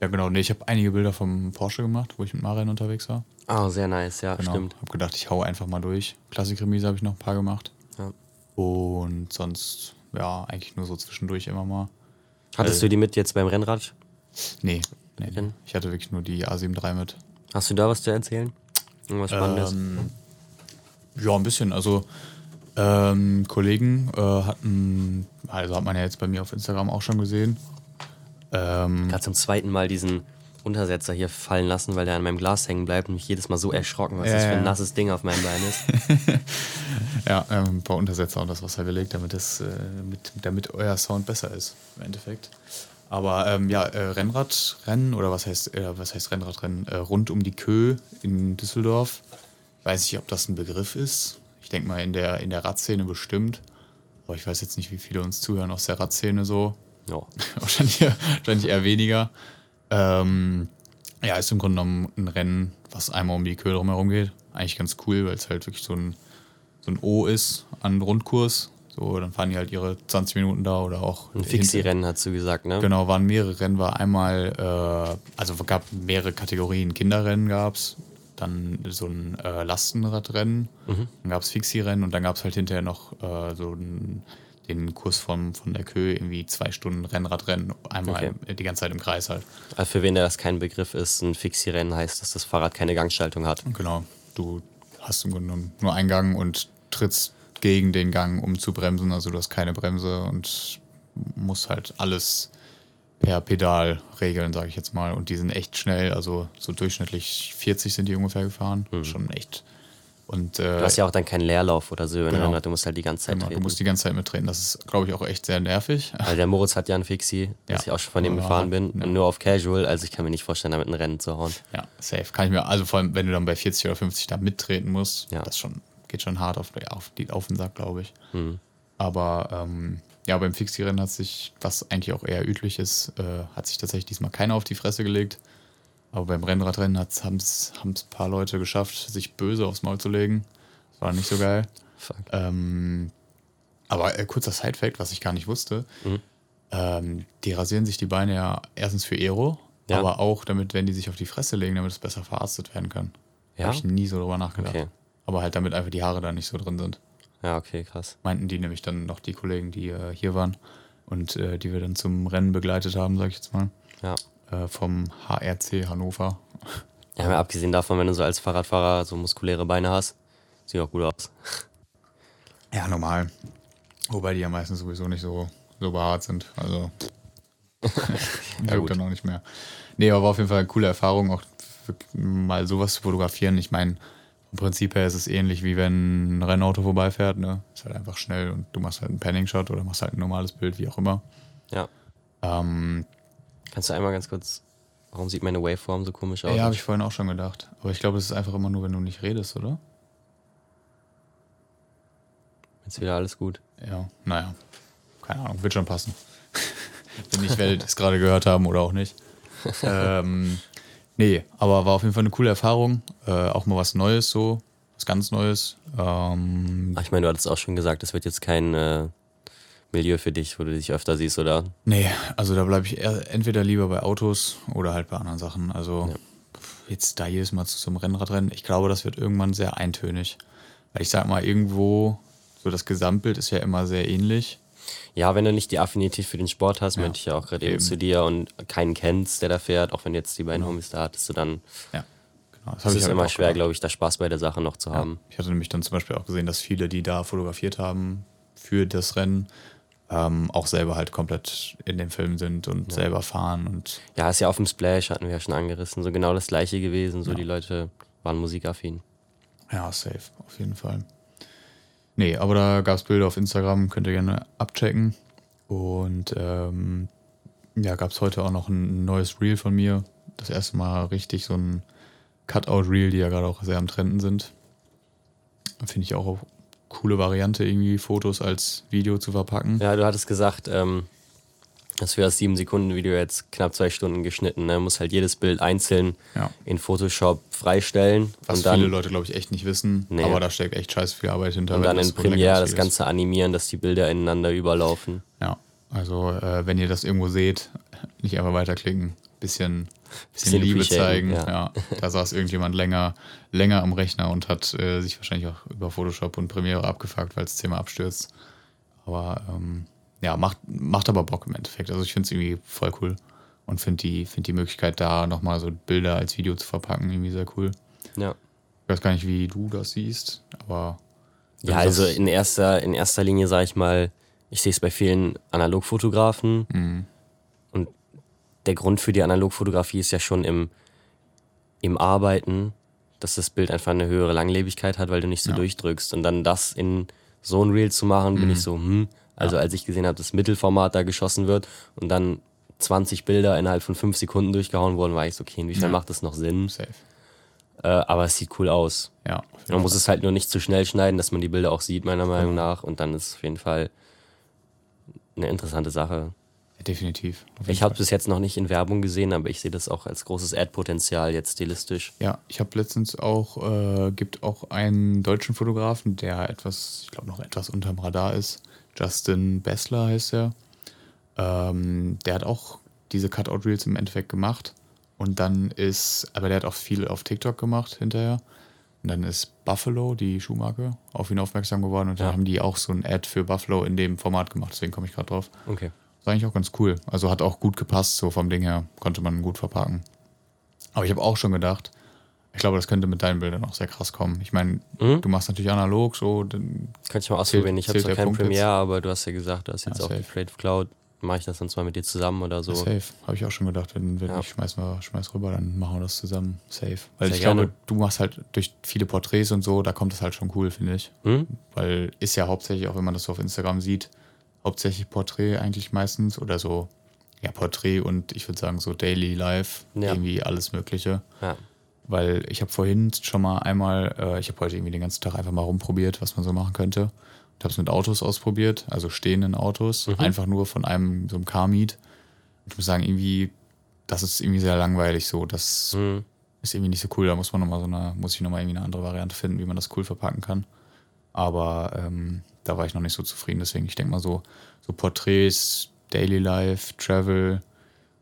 [0.01, 3.09] ja genau, nee, ich habe einige Bilder vom Porsche gemacht, wo ich mit Marian unterwegs
[3.09, 3.25] war.
[3.49, 4.51] Oh, sehr nice, ja, Genau.
[4.53, 4.77] stimmt.
[4.81, 6.17] Hab gedacht, ich hau einfach mal durch.
[6.31, 7.73] Klassikremise habe ich noch ein paar gemacht.
[7.99, 8.13] Ja.
[8.55, 11.89] Und sonst, ja, eigentlich nur so zwischendurch immer mal.
[12.57, 13.95] Hattest Äh, du die mit jetzt beim Rennrad?
[14.63, 14.81] Nee,
[15.19, 15.51] nee, nee.
[15.65, 17.17] Ich hatte wirklich nur die A7 III mit.
[17.53, 18.53] Hast du da was zu erzählen?
[19.09, 19.73] Irgendwas Spannendes?
[19.73, 20.11] Ähm,
[21.21, 21.73] ja, ein bisschen.
[21.73, 22.05] Also,
[22.77, 27.19] ähm, Kollegen äh, hatten, also hat man ja jetzt bei mir auf Instagram auch schon
[27.19, 27.57] gesehen.
[28.53, 30.23] Ähm, habe zum zweiten Mal diesen
[30.65, 33.57] Untersetzer hier fallen lassen, weil der an meinem Glas hängen bleibt und mich jedes Mal
[33.57, 36.39] so erschrocken, was Ja, das für ein nasses Ding auf meinem Bein ist.
[37.29, 39.67] ja, ähm, ein paar Untersetzer und das Wasser gelegt, damit, es, äh,
[40.09, 42.51] mit, damit euer Sound besser ist, im Endeffekt.
[43.11, 46.87] Aber ähm, ja, äh, Rennradrennen oder was heißt, äh, was heißt Rennradrennen?
[46.87, 49.23] Äh, rund um die Kö in Düsseldorf.
[49.83, 51.41] Ich weiß nicht, ob das ein Begriff ist.
[51.61, 53.61] Ich denke mal in der, in der Radszene bestimmt.
[54.29, 56.77] Aber ich weiß jetzt nicht, wie viele uns zuhören aus der Radszene so.
[57.11, 57.27] Ja.
[57.59, 59.31] wahrscheinlich, wahrscheinlich eher weniger.
[59.91, 60.69] Ähm,
[61.21, 64.31] ja, ist im Grunde genommen ein Rennen, was einmal um die Kö drumherum geht.
[64.53, 66.15] Eigentlich ganz cool, weil es halt wirklich so ein,
[66.83, 68.71] so ein O ist an Rundkurs.
[68.95, 71.35] So, dann fahren die halt ihre 20 Minuten da oder auch.
[71.35, 72.79] Ein Fixie-Rennen, hast du gesagt, ne?
[72.79, 76.95] Genau, waren mehrere Rennen, war einmal, äh, also gab mehrere Kategorien.
[76.95, 77.97] Kinderrennen gab es,
[78.37, 82.83] dann so ein äh, Lastenradrennen, dann gab es Fixie-Rennen und dann gab es halt hinterher
[82.83, 84.23] noch äh, so ein,
[84.69, 88.55] den Kurs von, von der Kö, irgendwie zwei Stunden Rennradrennen, einmal Okay.
[88.55, 89.43] die ganze Zeit im Kreis halt.
[89.77, 93.47] Also für wen das kein Begriff ist, ein Fixie-Rennen heißt, dass das Fahrrad keine Gangschaltung
[93.47, 93.63] hat.
[93.75, 94.63] Genau, du
[95.01, 99.13] hast im Grunde genommen nur einen Gang und trittst gegen den Gang, um zu bremsen.
[99.13, 100.81] Also du hast keine Bremse und
[101.37, 102.51] musst halt alles
[103.23, 105.13] per Pedal regeln, sage ich jetzt mal.
[105.13, 108.87] Und die sind echt schnell, also so durchschnittlich 40 sind die ungefähr gefahren.
[109.03, 109.63] Schon echt.
[110.27, 112.59] Und äh, Du hast ja auch dann keinen Leerlauf oder so Genau.
[112.61, 113.63] Du musst halt die ganze Zeit genau, du treten.
[113.63, 114.47] musst die ganze Zeit mittreten.
[114.47, 116.13] Das ist, glaube ich, auch echt sehr nervig.
[116.25, 117.93] Weil der Moritz hat ja einen Fixie, dass Ja.
[117.93, 118.93] ich auch schon von dem Ja, gefahren bin.
[118.99, 119.07] ja.
[119.07, 121.53] Nur auf Casual, also ich kann mir nicht vorstellen, damit ein Rennen zu hauen.
[121.75, 122.33] Ja, safe.
[122.33, 124.91] Kann ich mir, also vor allem, wenn du dann bei 40 oder 50 da mittreten
[124.91, 125.43] musst, Ja.
[125.43, 128.15] das schon, geht schon hart auf, auf, die, auf den Sack, glaube ich.
[128.33, 128.59] Mhm.
[128.99, 133.67] Aber ähm, ja, beim Fixie-Rennen hat sich, was eigentlich auch eher üblich ist, äh, hat
[133.67, 135.39] sich tatsächlich diesmal keiner auf die Fresse gelegt.
[136.13, 140.45] Aber beim Rennradrennen haben es ein paar Leute geschafft, sich böse aufs Maul zu legen.
[140.93, 141.67] Das war nicht so geil.
[141.97, 142.17] Fuck.
[142.33, 143.11] Ähm,
[143.89, 145.85] aber äh, kurzer Side-Fact, was ich gar nicht wusste.
[146.05, 146.21] Mhm.
[146.71, 149.59] Ähm, die rasieren sich die Beine ja erstens für Aero,
[149.89, 149.99] Ja.
[149.99, 152.89] aber auch damit, wenn die sich auf die Fresse legen, damit es besser verarztet werden
[152.89, 153.11] kann.
[153.57, 153.67] Ja?
[153.67, 154.75] Habe ich nie so drüber nachgedacht.
[154.75, 154.87] Okay.
[155.27, 157.01] Aber halt damit einfach die Haare da nicht so drin sind.
[157.43, 158.17] Ja, okay, krass.
[158.23, 160.57] Meinten die nämlich dann noch die Kollegen, die äh, hier waren
[161.07, 163.69] und äh, die wir dann zum Rennen begleitet haben, sag ich jetzt mal.
[164.03, 164.15] Ja.
[164.51, 166.39] Äh, vom HRC Hannover.
[167.17, 170.17] Ja, mal abgesehen davon, wenn du so als Fahrradfahrer so muskuläre Beine hast,
[170.67, 171.31] sieht auch gut aus.
[172.73, 173.31] Ja, normal.
[174.09, 175.49] Wobei die ja meistens sowieso nicht so,
[175.81, 176.51] so behaart sind.
[176.57, 176.91] Also.
[178.67, 178.91] ja, gut.
[178.91, 179.43] dann auch nicht mehr.
[179.97, 181.43] Nee, aber war auf jeden Fall eine coole Erfahrung, auch
[182.13, 183.59] mal sowas zu fotografieren.
[183.59, 183.97] Ich meine,
[184.53, 187.39] vom Prinzip her ist es ähnlich wie wenn ein Rennauto vorbeifährt.
[187.39, 187.63] Ne?
[187.75, 190.53] Ist halt einfach schnell und du machst halt einen Panning-Shot oder machst halt ein normales
[190.53, 191.23] Bild, wie auch immer.
[191.71, 191.89] Ja.
[192.43, 193.07] Ähm,
[193.71, 194.63] Kannst du einmal ganz kurz,
[195.11, 196.55] warum sieht meine Waveform so komisch aus?
[196.55, 197.71] ja, habe ich vorhin auch schon gedacht.
[197.81, 199.79] Aber ich glaube, es ist einfach immer nur, wenn du nicht redest, oder?
[202.85, 203.63] Jetzt wieder alles gut.
[203.87, 204.55] Ja, naja.
[205.23, 206.15] Keine Ahnung, wird schon passen.
[207.31, 209.15] Wenn nicht, werdet es gerade gehört haben oder auch nicht.
[209.83, 210.59] ähm,
[211.17, 213.03] Nee, aber war auf jeden Fall eine coole Erfahrung.
[213.27, 214.59] Äh, auch mal was Neues so,
[214.95, 215.77] was ganz Neues.
[215.99, 219.09] Ähm, Ach, ich meine, du hattest auch schon gesagt, das wird jetzt kein äh,
[219.93, 221.65] Milieu für dich, wo du dich öfter siehst, oder?
[221.85, 225.71] nee, also da bleibe ich entweder lieber bei Autos oder halt bei anderen Sachen.
[225.71, 226.15] Also Ja.
[226.89, 230.39] jetzt da jedes Mal zu so einem Rennradrennen, ich glaube, das wird irgendwann sehr eintönig.
[230.95, 232.19] Weil ich sag mal, irgendwo,
[232.63, 234.59] so das Gesamtbild ist ja immer sehr ähnlich.
[235.15, 237.47] Ja, wenn du nicht die Affinität für den Sport hast, Ja, meinte ich ja auch
[237.47, 240.65] gerade eben zu dir und keinen kennst, der da fährt, auch wenn jetzt die beiden
[240.67, 241.61] Homies da hattest du dann,
[241.93, 242.05] Ja,
[242.53, 242.75] genau.
[242.75, 244.93] Das ich ist halt immer schwer, glaube ich, da Spaß bei der Sache noch zu
[244.93, 245.21] haben.
[245.31, 248.87] Ich hatte nämlich dann zum Beispiel auch gesehen, dass viele, die da fotografiert haben für
[248.87, 249.49] das Rennen,
[250.11, 254.41] ähm, auch selber halt komplett in dem Film sind und selber fahren und Ja, ist
[254.41, 257.33] ja auf dem Splash, hatten wir ja schon angerissen, so genau das gleiche gewesen, so
[257.35, 257.89] die Leute
[258.23, 259.01] waren musikaffin.
[259.71, 261.03] ja, safe, auf jeden Fall.
[262.23, 265.17] Nee, aber da gab es Bilder auf Instagram, könnt ihr gerne abchecken.
[265.67, 267.09] Und ähm,
[267.75, 270.05] ja, gab es heute auch noch ein neues Reel von mir.
[270.37, 271.83] Das erste Mal richtig so ein
[272.47, 274.53] Cutout-Reel, die ja gerade auch sehr am Trenden sind.
[275.85, 276.39] Finde ich auch eine
[276.89, 279.81] coole Variante, irgendwie Fotos als Video zu verpacken.
[279.81, 281.07] Ja, du hattest gesagt, ähm,
[282.03, 284.67] dass wir das 7-Sekunden-Video jetzt knapp zwei Stunden geschnitten.
[284.67, 284.81] Ne?
[284.81, 286.51] Muss halt jedes Bild einzeln Ja.
[286.65, 290.07] in Photoshop freistellen Was und dann, viele Leute, glaube ich, echt nicht wissen.
[290.09, 290.25] Nee.
[290.25, 291.77] Aber da steckt echt scheiße viel Arbeit hinter.
[291.77, 292.75] und dann das in Premiere das.
[292.75, 295.23] Ganze animieren, dass die Bilder ineinander überlaufen.
[295.41, 295.59] Ja,
[295.91, 297.71] also äh, wenn ihr das irgendwo seht,
[298.21, 299.13] nicht einfach weiterklicken.
[299.39, 299.89] Bisschen,
[300.33, 301.31] bisschen, Bisschen Liebe zeigen.
[301.33, 301.47] ja.
[301.49, 301.73] Ja.
[302.01, 303.15] da saß irgendjemand länger,
[303.53, 307.45] länger am Rechner und hat äh, sich wahrscheinlich auch über Photoshop und Premiere abgefuckt, weil
[307.45, 308.29] das Thema abstürzt.
[309.07, 309.87] Aber ähm,
[310.23, 311.91] ja, macht, macht aber Bock im Endeffekt.
[311.91, 313.17] Also ich finde es irgendwie voll cool
[313.67, 317.31] und finde die, find die Möglichkeit da nochmal so Bilder als Video zu verpacken irgendwie
[317.31, 317.73] sehr cool.
[318.17, 318.35] Ja.
[318.85, 320.97] Ich weiß gar nicht, wie du das siehst, aber
[321.63, 324.11] Ja, also in erster, in erster Linie sage ich mal,
[324.51, 326.67] ich sehe es bei vielen Analogfotografen.
[326.73, 327.07] Mhm.
[327.73, 327.89] Und
[328.67, 330.71] der Grund für die Analogfotografie ist ja schon im,
[331.81, 332.73] im Arbeiten,
[333.19, 335.57] dass das Bild einfach eine höhere Langlebigkeit hat, weil du nicht so Ja.
[335.57, 336.13] durchdrückst.
[336.15, 337.07] Und dann das in
[337.41, 339.09] so ein Reel zu machen, bin ich so, hm.
[339.37, 341.67] Also als ich gesehen habe, dass Mittelformat da geschossen wird
[341.97, 342.41] und dann
[342.79, 345.89] 20 Bilder innerhalb von 5 Sekunden durchgehauen wurden, war ich so, okay, inwiefern Ja.
[345.91, 346.69] macht das noch Sinn?
[346.69, 346.89] safe.
[347.83, 349.11] Äh, aber es sieht cool aus.
[349.27, 351.81] Ja, Man muss es halt nur nicht zu schnell schneiden, dass man die Bilder auch
[351.81, 352.83] sieht, meiner Meinung nach.
[352.85, 353.91] Und dann ist es auf jeden Fall
[355.37, 356.33] eine interessante Sache.
[356.79, 357.45] Ja, definitiv.
[357.67, 357.99] Ich habe Fall.
[357.99, 361.33] bis jetzt noch nicht in Werbung gesehen, aber ich sehe das auch als großes Ad-Potenzial
[361.33, 362.13] jetzt stilistisch.
[362.21, 363.57] Ja, ich habe letztens auch,
[364.09, 368.63] äh, gibt auch einen deutschen Fotografen, der etwas, ich glaube noch etwas unterm Radar ist.
[368.97, 370.51] Justin Bessler heißt er.
[371.37, 372.79] Ähm, der hat auch
[373.13, 374.75] diese Cutout-Reels im Endeffekt gemacht.
[375.19, 378.39] Und dann ist, aber der hat auch viel auf TikTok gemacht hinterher.
[379.03, 382.09] Und dann ist Buffalo, die Schuhmarke, auf ihn aufmerksam geworden.
[382.11, 382.33] Und dann Ja.
[382.33, 384.73] haben die auch so ein Ad für Buffalo in dem Format gemacht.
[384.73, 385.51] Deswegen komme ich gerade drauf.
[385.67, 385.91] Okay.
[386.25, 386.97] War eigentlich auch ganz cool.
[387.07, 388.85] Also hat auch gut gepasst, so vom Ding her.
[389.01, 390.03] Konnte man gut verpacken.
[390.95, 391.91] Aber ich habe auch schon gedacht,
[392.55, 394.39] ich glaube, das könnte mit deinen Bildern auch sehr krass kommen.
[394.43, 395.21] Ich meine, Mhm.
[395.23, 396.45] du machst natürlich analog, so.
[396.45, 397.77] Dann, Könnte ich mal ausprobieren.
[397.79, 398.65] Ich habe zwar kein Punkt Premiere, jetzt?
[398.67, 400.33] aber du hast ja gesagt, du hast jetzt Ja, auch die safe.
[400.33, 400.89] Creative Cloud.
[401.25, 402.75] Mache ich das sonst mal mit dir zusammen oder so?
[402.75, 403.01] safe.
[403.29, 404.41] Habe ich auch schon gedacht, wenn, wenn Ja.
[404.41, 406.59] ich schmeiß, mal, schmeiß rüber, dann machen wir das zusammen.
[406.69, 406.99] Safe.
[407.19, 407.61] Weil Sehr ich gerne.
[407.63, 410.73] glaube, du machst halt durch viele Porträts und so, da kommt das halt schon cool,
[410.73, 411.13] finde ich.
[411.23, 411.47] Hm?
[411.75, 414.11] Weil ist ja hauptsächlich, auch wenn man das so auf Instagram sieht,
[414.65, 416.89] hauptsächlich Porträt eigentlich meistens oder so,
[417.41, 420.09] ja, Porträt und ich würde sagen so Daily Life, Ja.
[420.13, 421.23] irgendwie alles Mögliche.
[421.41, 421.57] Ja.
[422.13, 425.35] Weil ich habe vorhin schon mal einmal, äh, ich habe heute irgendwie den ganzen Tag
[425.35, 427.05] einfach mal rumprobiert, was man so machen könnte.
[427.05, 431.45] Und habe es mit Autos ausprobiert, also stehenden Autos, einfach nur von einem so einem
[431.47, 431.99] Car-Meet.
[432.65, 433.51] Und ich muss sagen, irgendwie,
[434.07, 435.47] das ist irgendwie sehr langweilig so.
[435.47, 436.25] Das Hm.
[436.61, 437.27] ist irgendwie nicht so cool.
[437.27, 439.59] Da muss man noch mal so eine, muss ich nochmal irgendwie eine andere Variante finden,
[439.59, 440.67] wie man das cool verpacken kann.
[441.33, 443.61] Aber ähm, da war ich noch nicht so zufrieden.
[443.61, 444.43] Deswegen, ich denke mal so,
[444.83, 447.63] so Porträts, Daily Life, Travel,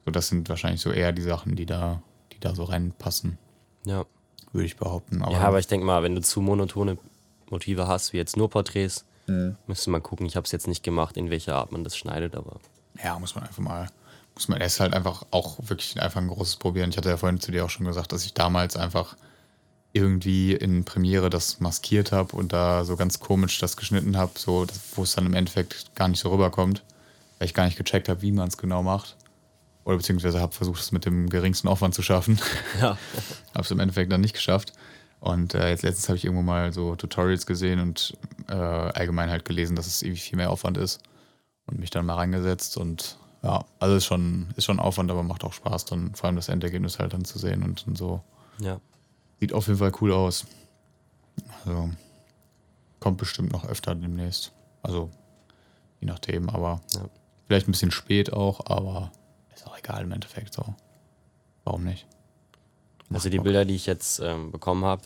[0.05, 3.37] so das sind wahrscheinlich so eher die Sachen, die da, die da so reinpassen,
[3.85, 4.05] Ja.
[4.53, 5.25] würde ich behaupten.
[5.31, 6.99] ja, aber ich denke mal, wenn du zu monotone
[7.51, 9.05] Motive hast, wie jetzt nur Porträts,
[9.67, 10.27] müsste man gucken.
[10.27, 12.59] Ich habe es jetzt nicht gemacht, in welcher Art man das schneidet, aber
[13.03, 13.87] Ja, muss man einfach mal,
[14.35, 16.91] muss man, es ist halt einfach auch wirklich einfach ein großes Probieren.
[16.91, 19.17] Ich hatte ja vorhin zu dir auch schon gesagt, dass ich damals einfach
[19.93, 24.67] irgendwie in Premiere das maskiert habe und da so ganz komisch das geschnitten habe, so,
[24.95, 26.83] wo es dann im Endeffekt gar nicht so rüberkommt,
[27.39, 29.17] weil ich gar nicht gecheckt habe, wie man es genau macht.
[29.91, 32.39] Oder beziehungsweise habe versucht, es mit dem geringsten Aufwand zu schaffen.
[32.81, 32.97] ja.
[33.55, 34.73] habe es im Endeffekt dann nicht geschafft.
[35.19, 38.17] Und äh, jetzt letztens habe ich irgendwo mal so Tutorials gesehen und
[38.49, 41.01] äh, allgemein halt gelesen, dass es irgendwie viel mehr Aufwand ist.
[41.67, 45.43] Und mich dann mal reingesetzt und ja, also ist schon, ist schon Aufwand, aber macht
[45.43, 48.23] auch Spaß, dann vor allem das Endergebnis halt dann zu sehen und, und so.
[48.61, 48.81] ja.
[49.41, 50.45] Sieht auf jeden Fall cool aus.
[51.65, 51.91] Also
[53.01, 54.53] kommt bestimmt noch öfter demnächst.
[54.83, 55.11] Also
[56.01, 57.01] je nachdem, aber Ja.
[57.49, 59.11] vielleicht ein bisschen spät auch, aber
[59.61, 60.75] ist auch egal im Endeffekt so.
[61.65, 62.07] Warum nicht?
[63.13, 63.39] Also die.
[63.39, 65.03] Bilder, die ich jetzt ähm, bekommen habe,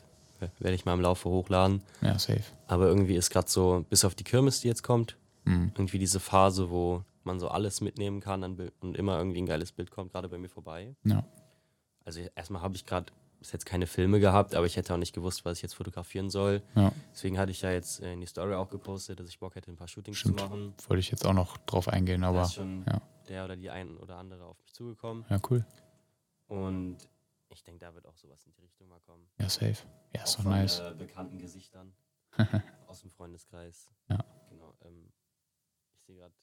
[0.58, 1.82] werde ich mal im Laufe hochladen.
[2.02, 2.42] Ja, safe.
[2.66, 5.72] Aber irgendwie ist gerade so, bis auf die Kirmes, die jetzt kommt, Mhm.
[5.74, 8.42] irgendwie diese Phase, wo man so alles mitnehmen kann
[8.80, 10.94] und immer irgendwie ein geiles Bild kommt, gerade bei mir vorbei.
[11.04, 11.22] Ja.
[12.04, 15.14] Also erstmal habe ich gerade bis jetzt keine Filme gehabt, aber ich hätte auch nicht
[15.14, 16.62] gewusst, was ich jetzt fotografieren soll.
[16.74, 19.54] Ja, Deswegen hatte ich ja jetzt äh, in die Story auch gepostet, dass ich Bock
[19.54, 20.40] hätte, ein paar Shootings Stimmt.
[20.40, 20.74] zu machen.
[20.88, 23.02] wollte ich jetzt auch noch drauf eingehen, aber ist schon ja.
[23.28, 25.24] Der oder die ein oder andere auf mich zugekommen.
[25.28, 25.64] ja, cool.
[26.46, 26.98] Und
[27.48, 29.26] ich denke, da wird auch sowas in die Richtung mal kommen.
[29.38, 29.76] Ja, safe.
[30.14, 30.80] Ja, ist auch doch von nice.
[30.80, 31.92] Äh, bekannten Gesichtern
[32.86, 33.90] aus dem Freundeskreis.
[34.08, 34.18] Ja.
[34.50, 34.74] Genau.
[34.84, 35.12] Ähm,
[35.92, 36.34] ich sehe gerade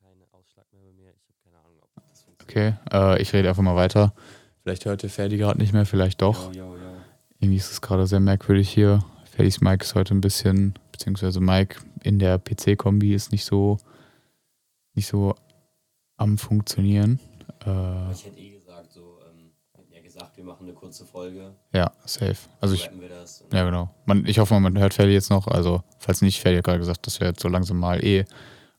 [0.00, 1.14] keine Ausschlag mehr bei mir.
[1.14, 2.78] Ich habe keine Ahnung, ob das funktioniert.
[2.90, 4.14] Okay, äh, ich rede einfach mal weiter.
[4.62, 6.52] Vielleicht hört ihr Ferdi gerade nicht mehr, vielleicht doch.
[6.52, 6.96] Yo, yo, yo.
[7.38, 9.04] Irgendwie ist es gerade sehr merkwürdig hier.
[9.24, 13.78] Ferdis Mic ist heute ein bisschen, beziehungsweise Mike in der PC-Kombi ist nicht so,
[14.94, 15.34] nicht so
[16.16, 17.18] am Funktionieren.
[17.66, 21.04] Äh, Ich hätte eh gesagt, so, ähm, wir hätten ja gesagt, wir machen eine kurze
[21.04, 21.54] Folge.
[21.72, 22.36] ja, safe.
[22.60, 22.90] Also ich,
[23.52, 23.90] ja genau.
[24.06, 25.46] Man, ich hoffe, man hört Ferdi jetzt noch.
[25.48, 28.24] Also, falls nicht, Ferdi hat gerade gesagt, dass wir jetzt so langsam mal eh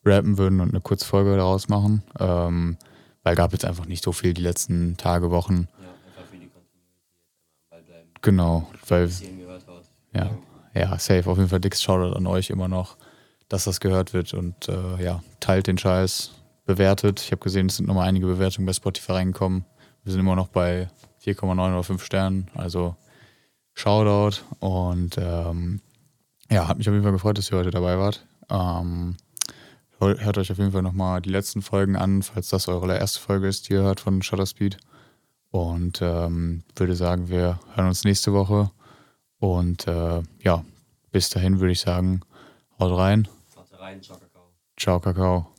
[0.06, 2.04] rappen würden und eine Kurzfolge daraus machen.
[2.20, 2.78] Ähm,
[3.24, 5.68] weil gab jetzt einfach nicht so viel die letzten Tage, Wochen.
[5.82, 8.10] Ja, einfach für die Continuity.
[8.22, 9.10] Genau, weil.
[10.14, 10.30] Ja.
[10.74, 11.30] Ja, safe.
[11.30, 12.98] Auf jeden Fall dickes Shoutout an euch immer noch,
[13.50, 16.32] dass das gehört wird und äh, ja, teilt den Scheiß,
[16.66, 17.22] bewertet.
[17.22, 19.66] Ich habe gesehen, es sind nochmal einige Bewertungen bei Spotify reingekommen.
[20.04, 20.90] Wir sind immer noch bei
[21.24, 22.96] 4,9 oder 5 Sternen, also
[23.74, 25.82] Shoutout und ähm,
[26.50, 28.26] ja, hat mich auf jeden Fall gefreut, dass ihr heute dabei wart.
[28.50, 29.18] Ähm,
[30.00, 33.48] hört euch auf jeden Fall nochmal die letzten Folgen an, falls das eure erste Folge
[33.48, 34.78] ist, die ihr hört von Shutterspeed.
[35.52, 38.72] Und ähm, würde sagen, wir hören uns nächste Woche.
[39.40, 40.66] Und äh, ja,
[41.12, 42.22] bis dahin würde ich sagen,
[42.78, 43.28] haut rein.
[44.02, 44.54] Ciao, Kakao.
[44.78, 45.55] Ciao, Kakao.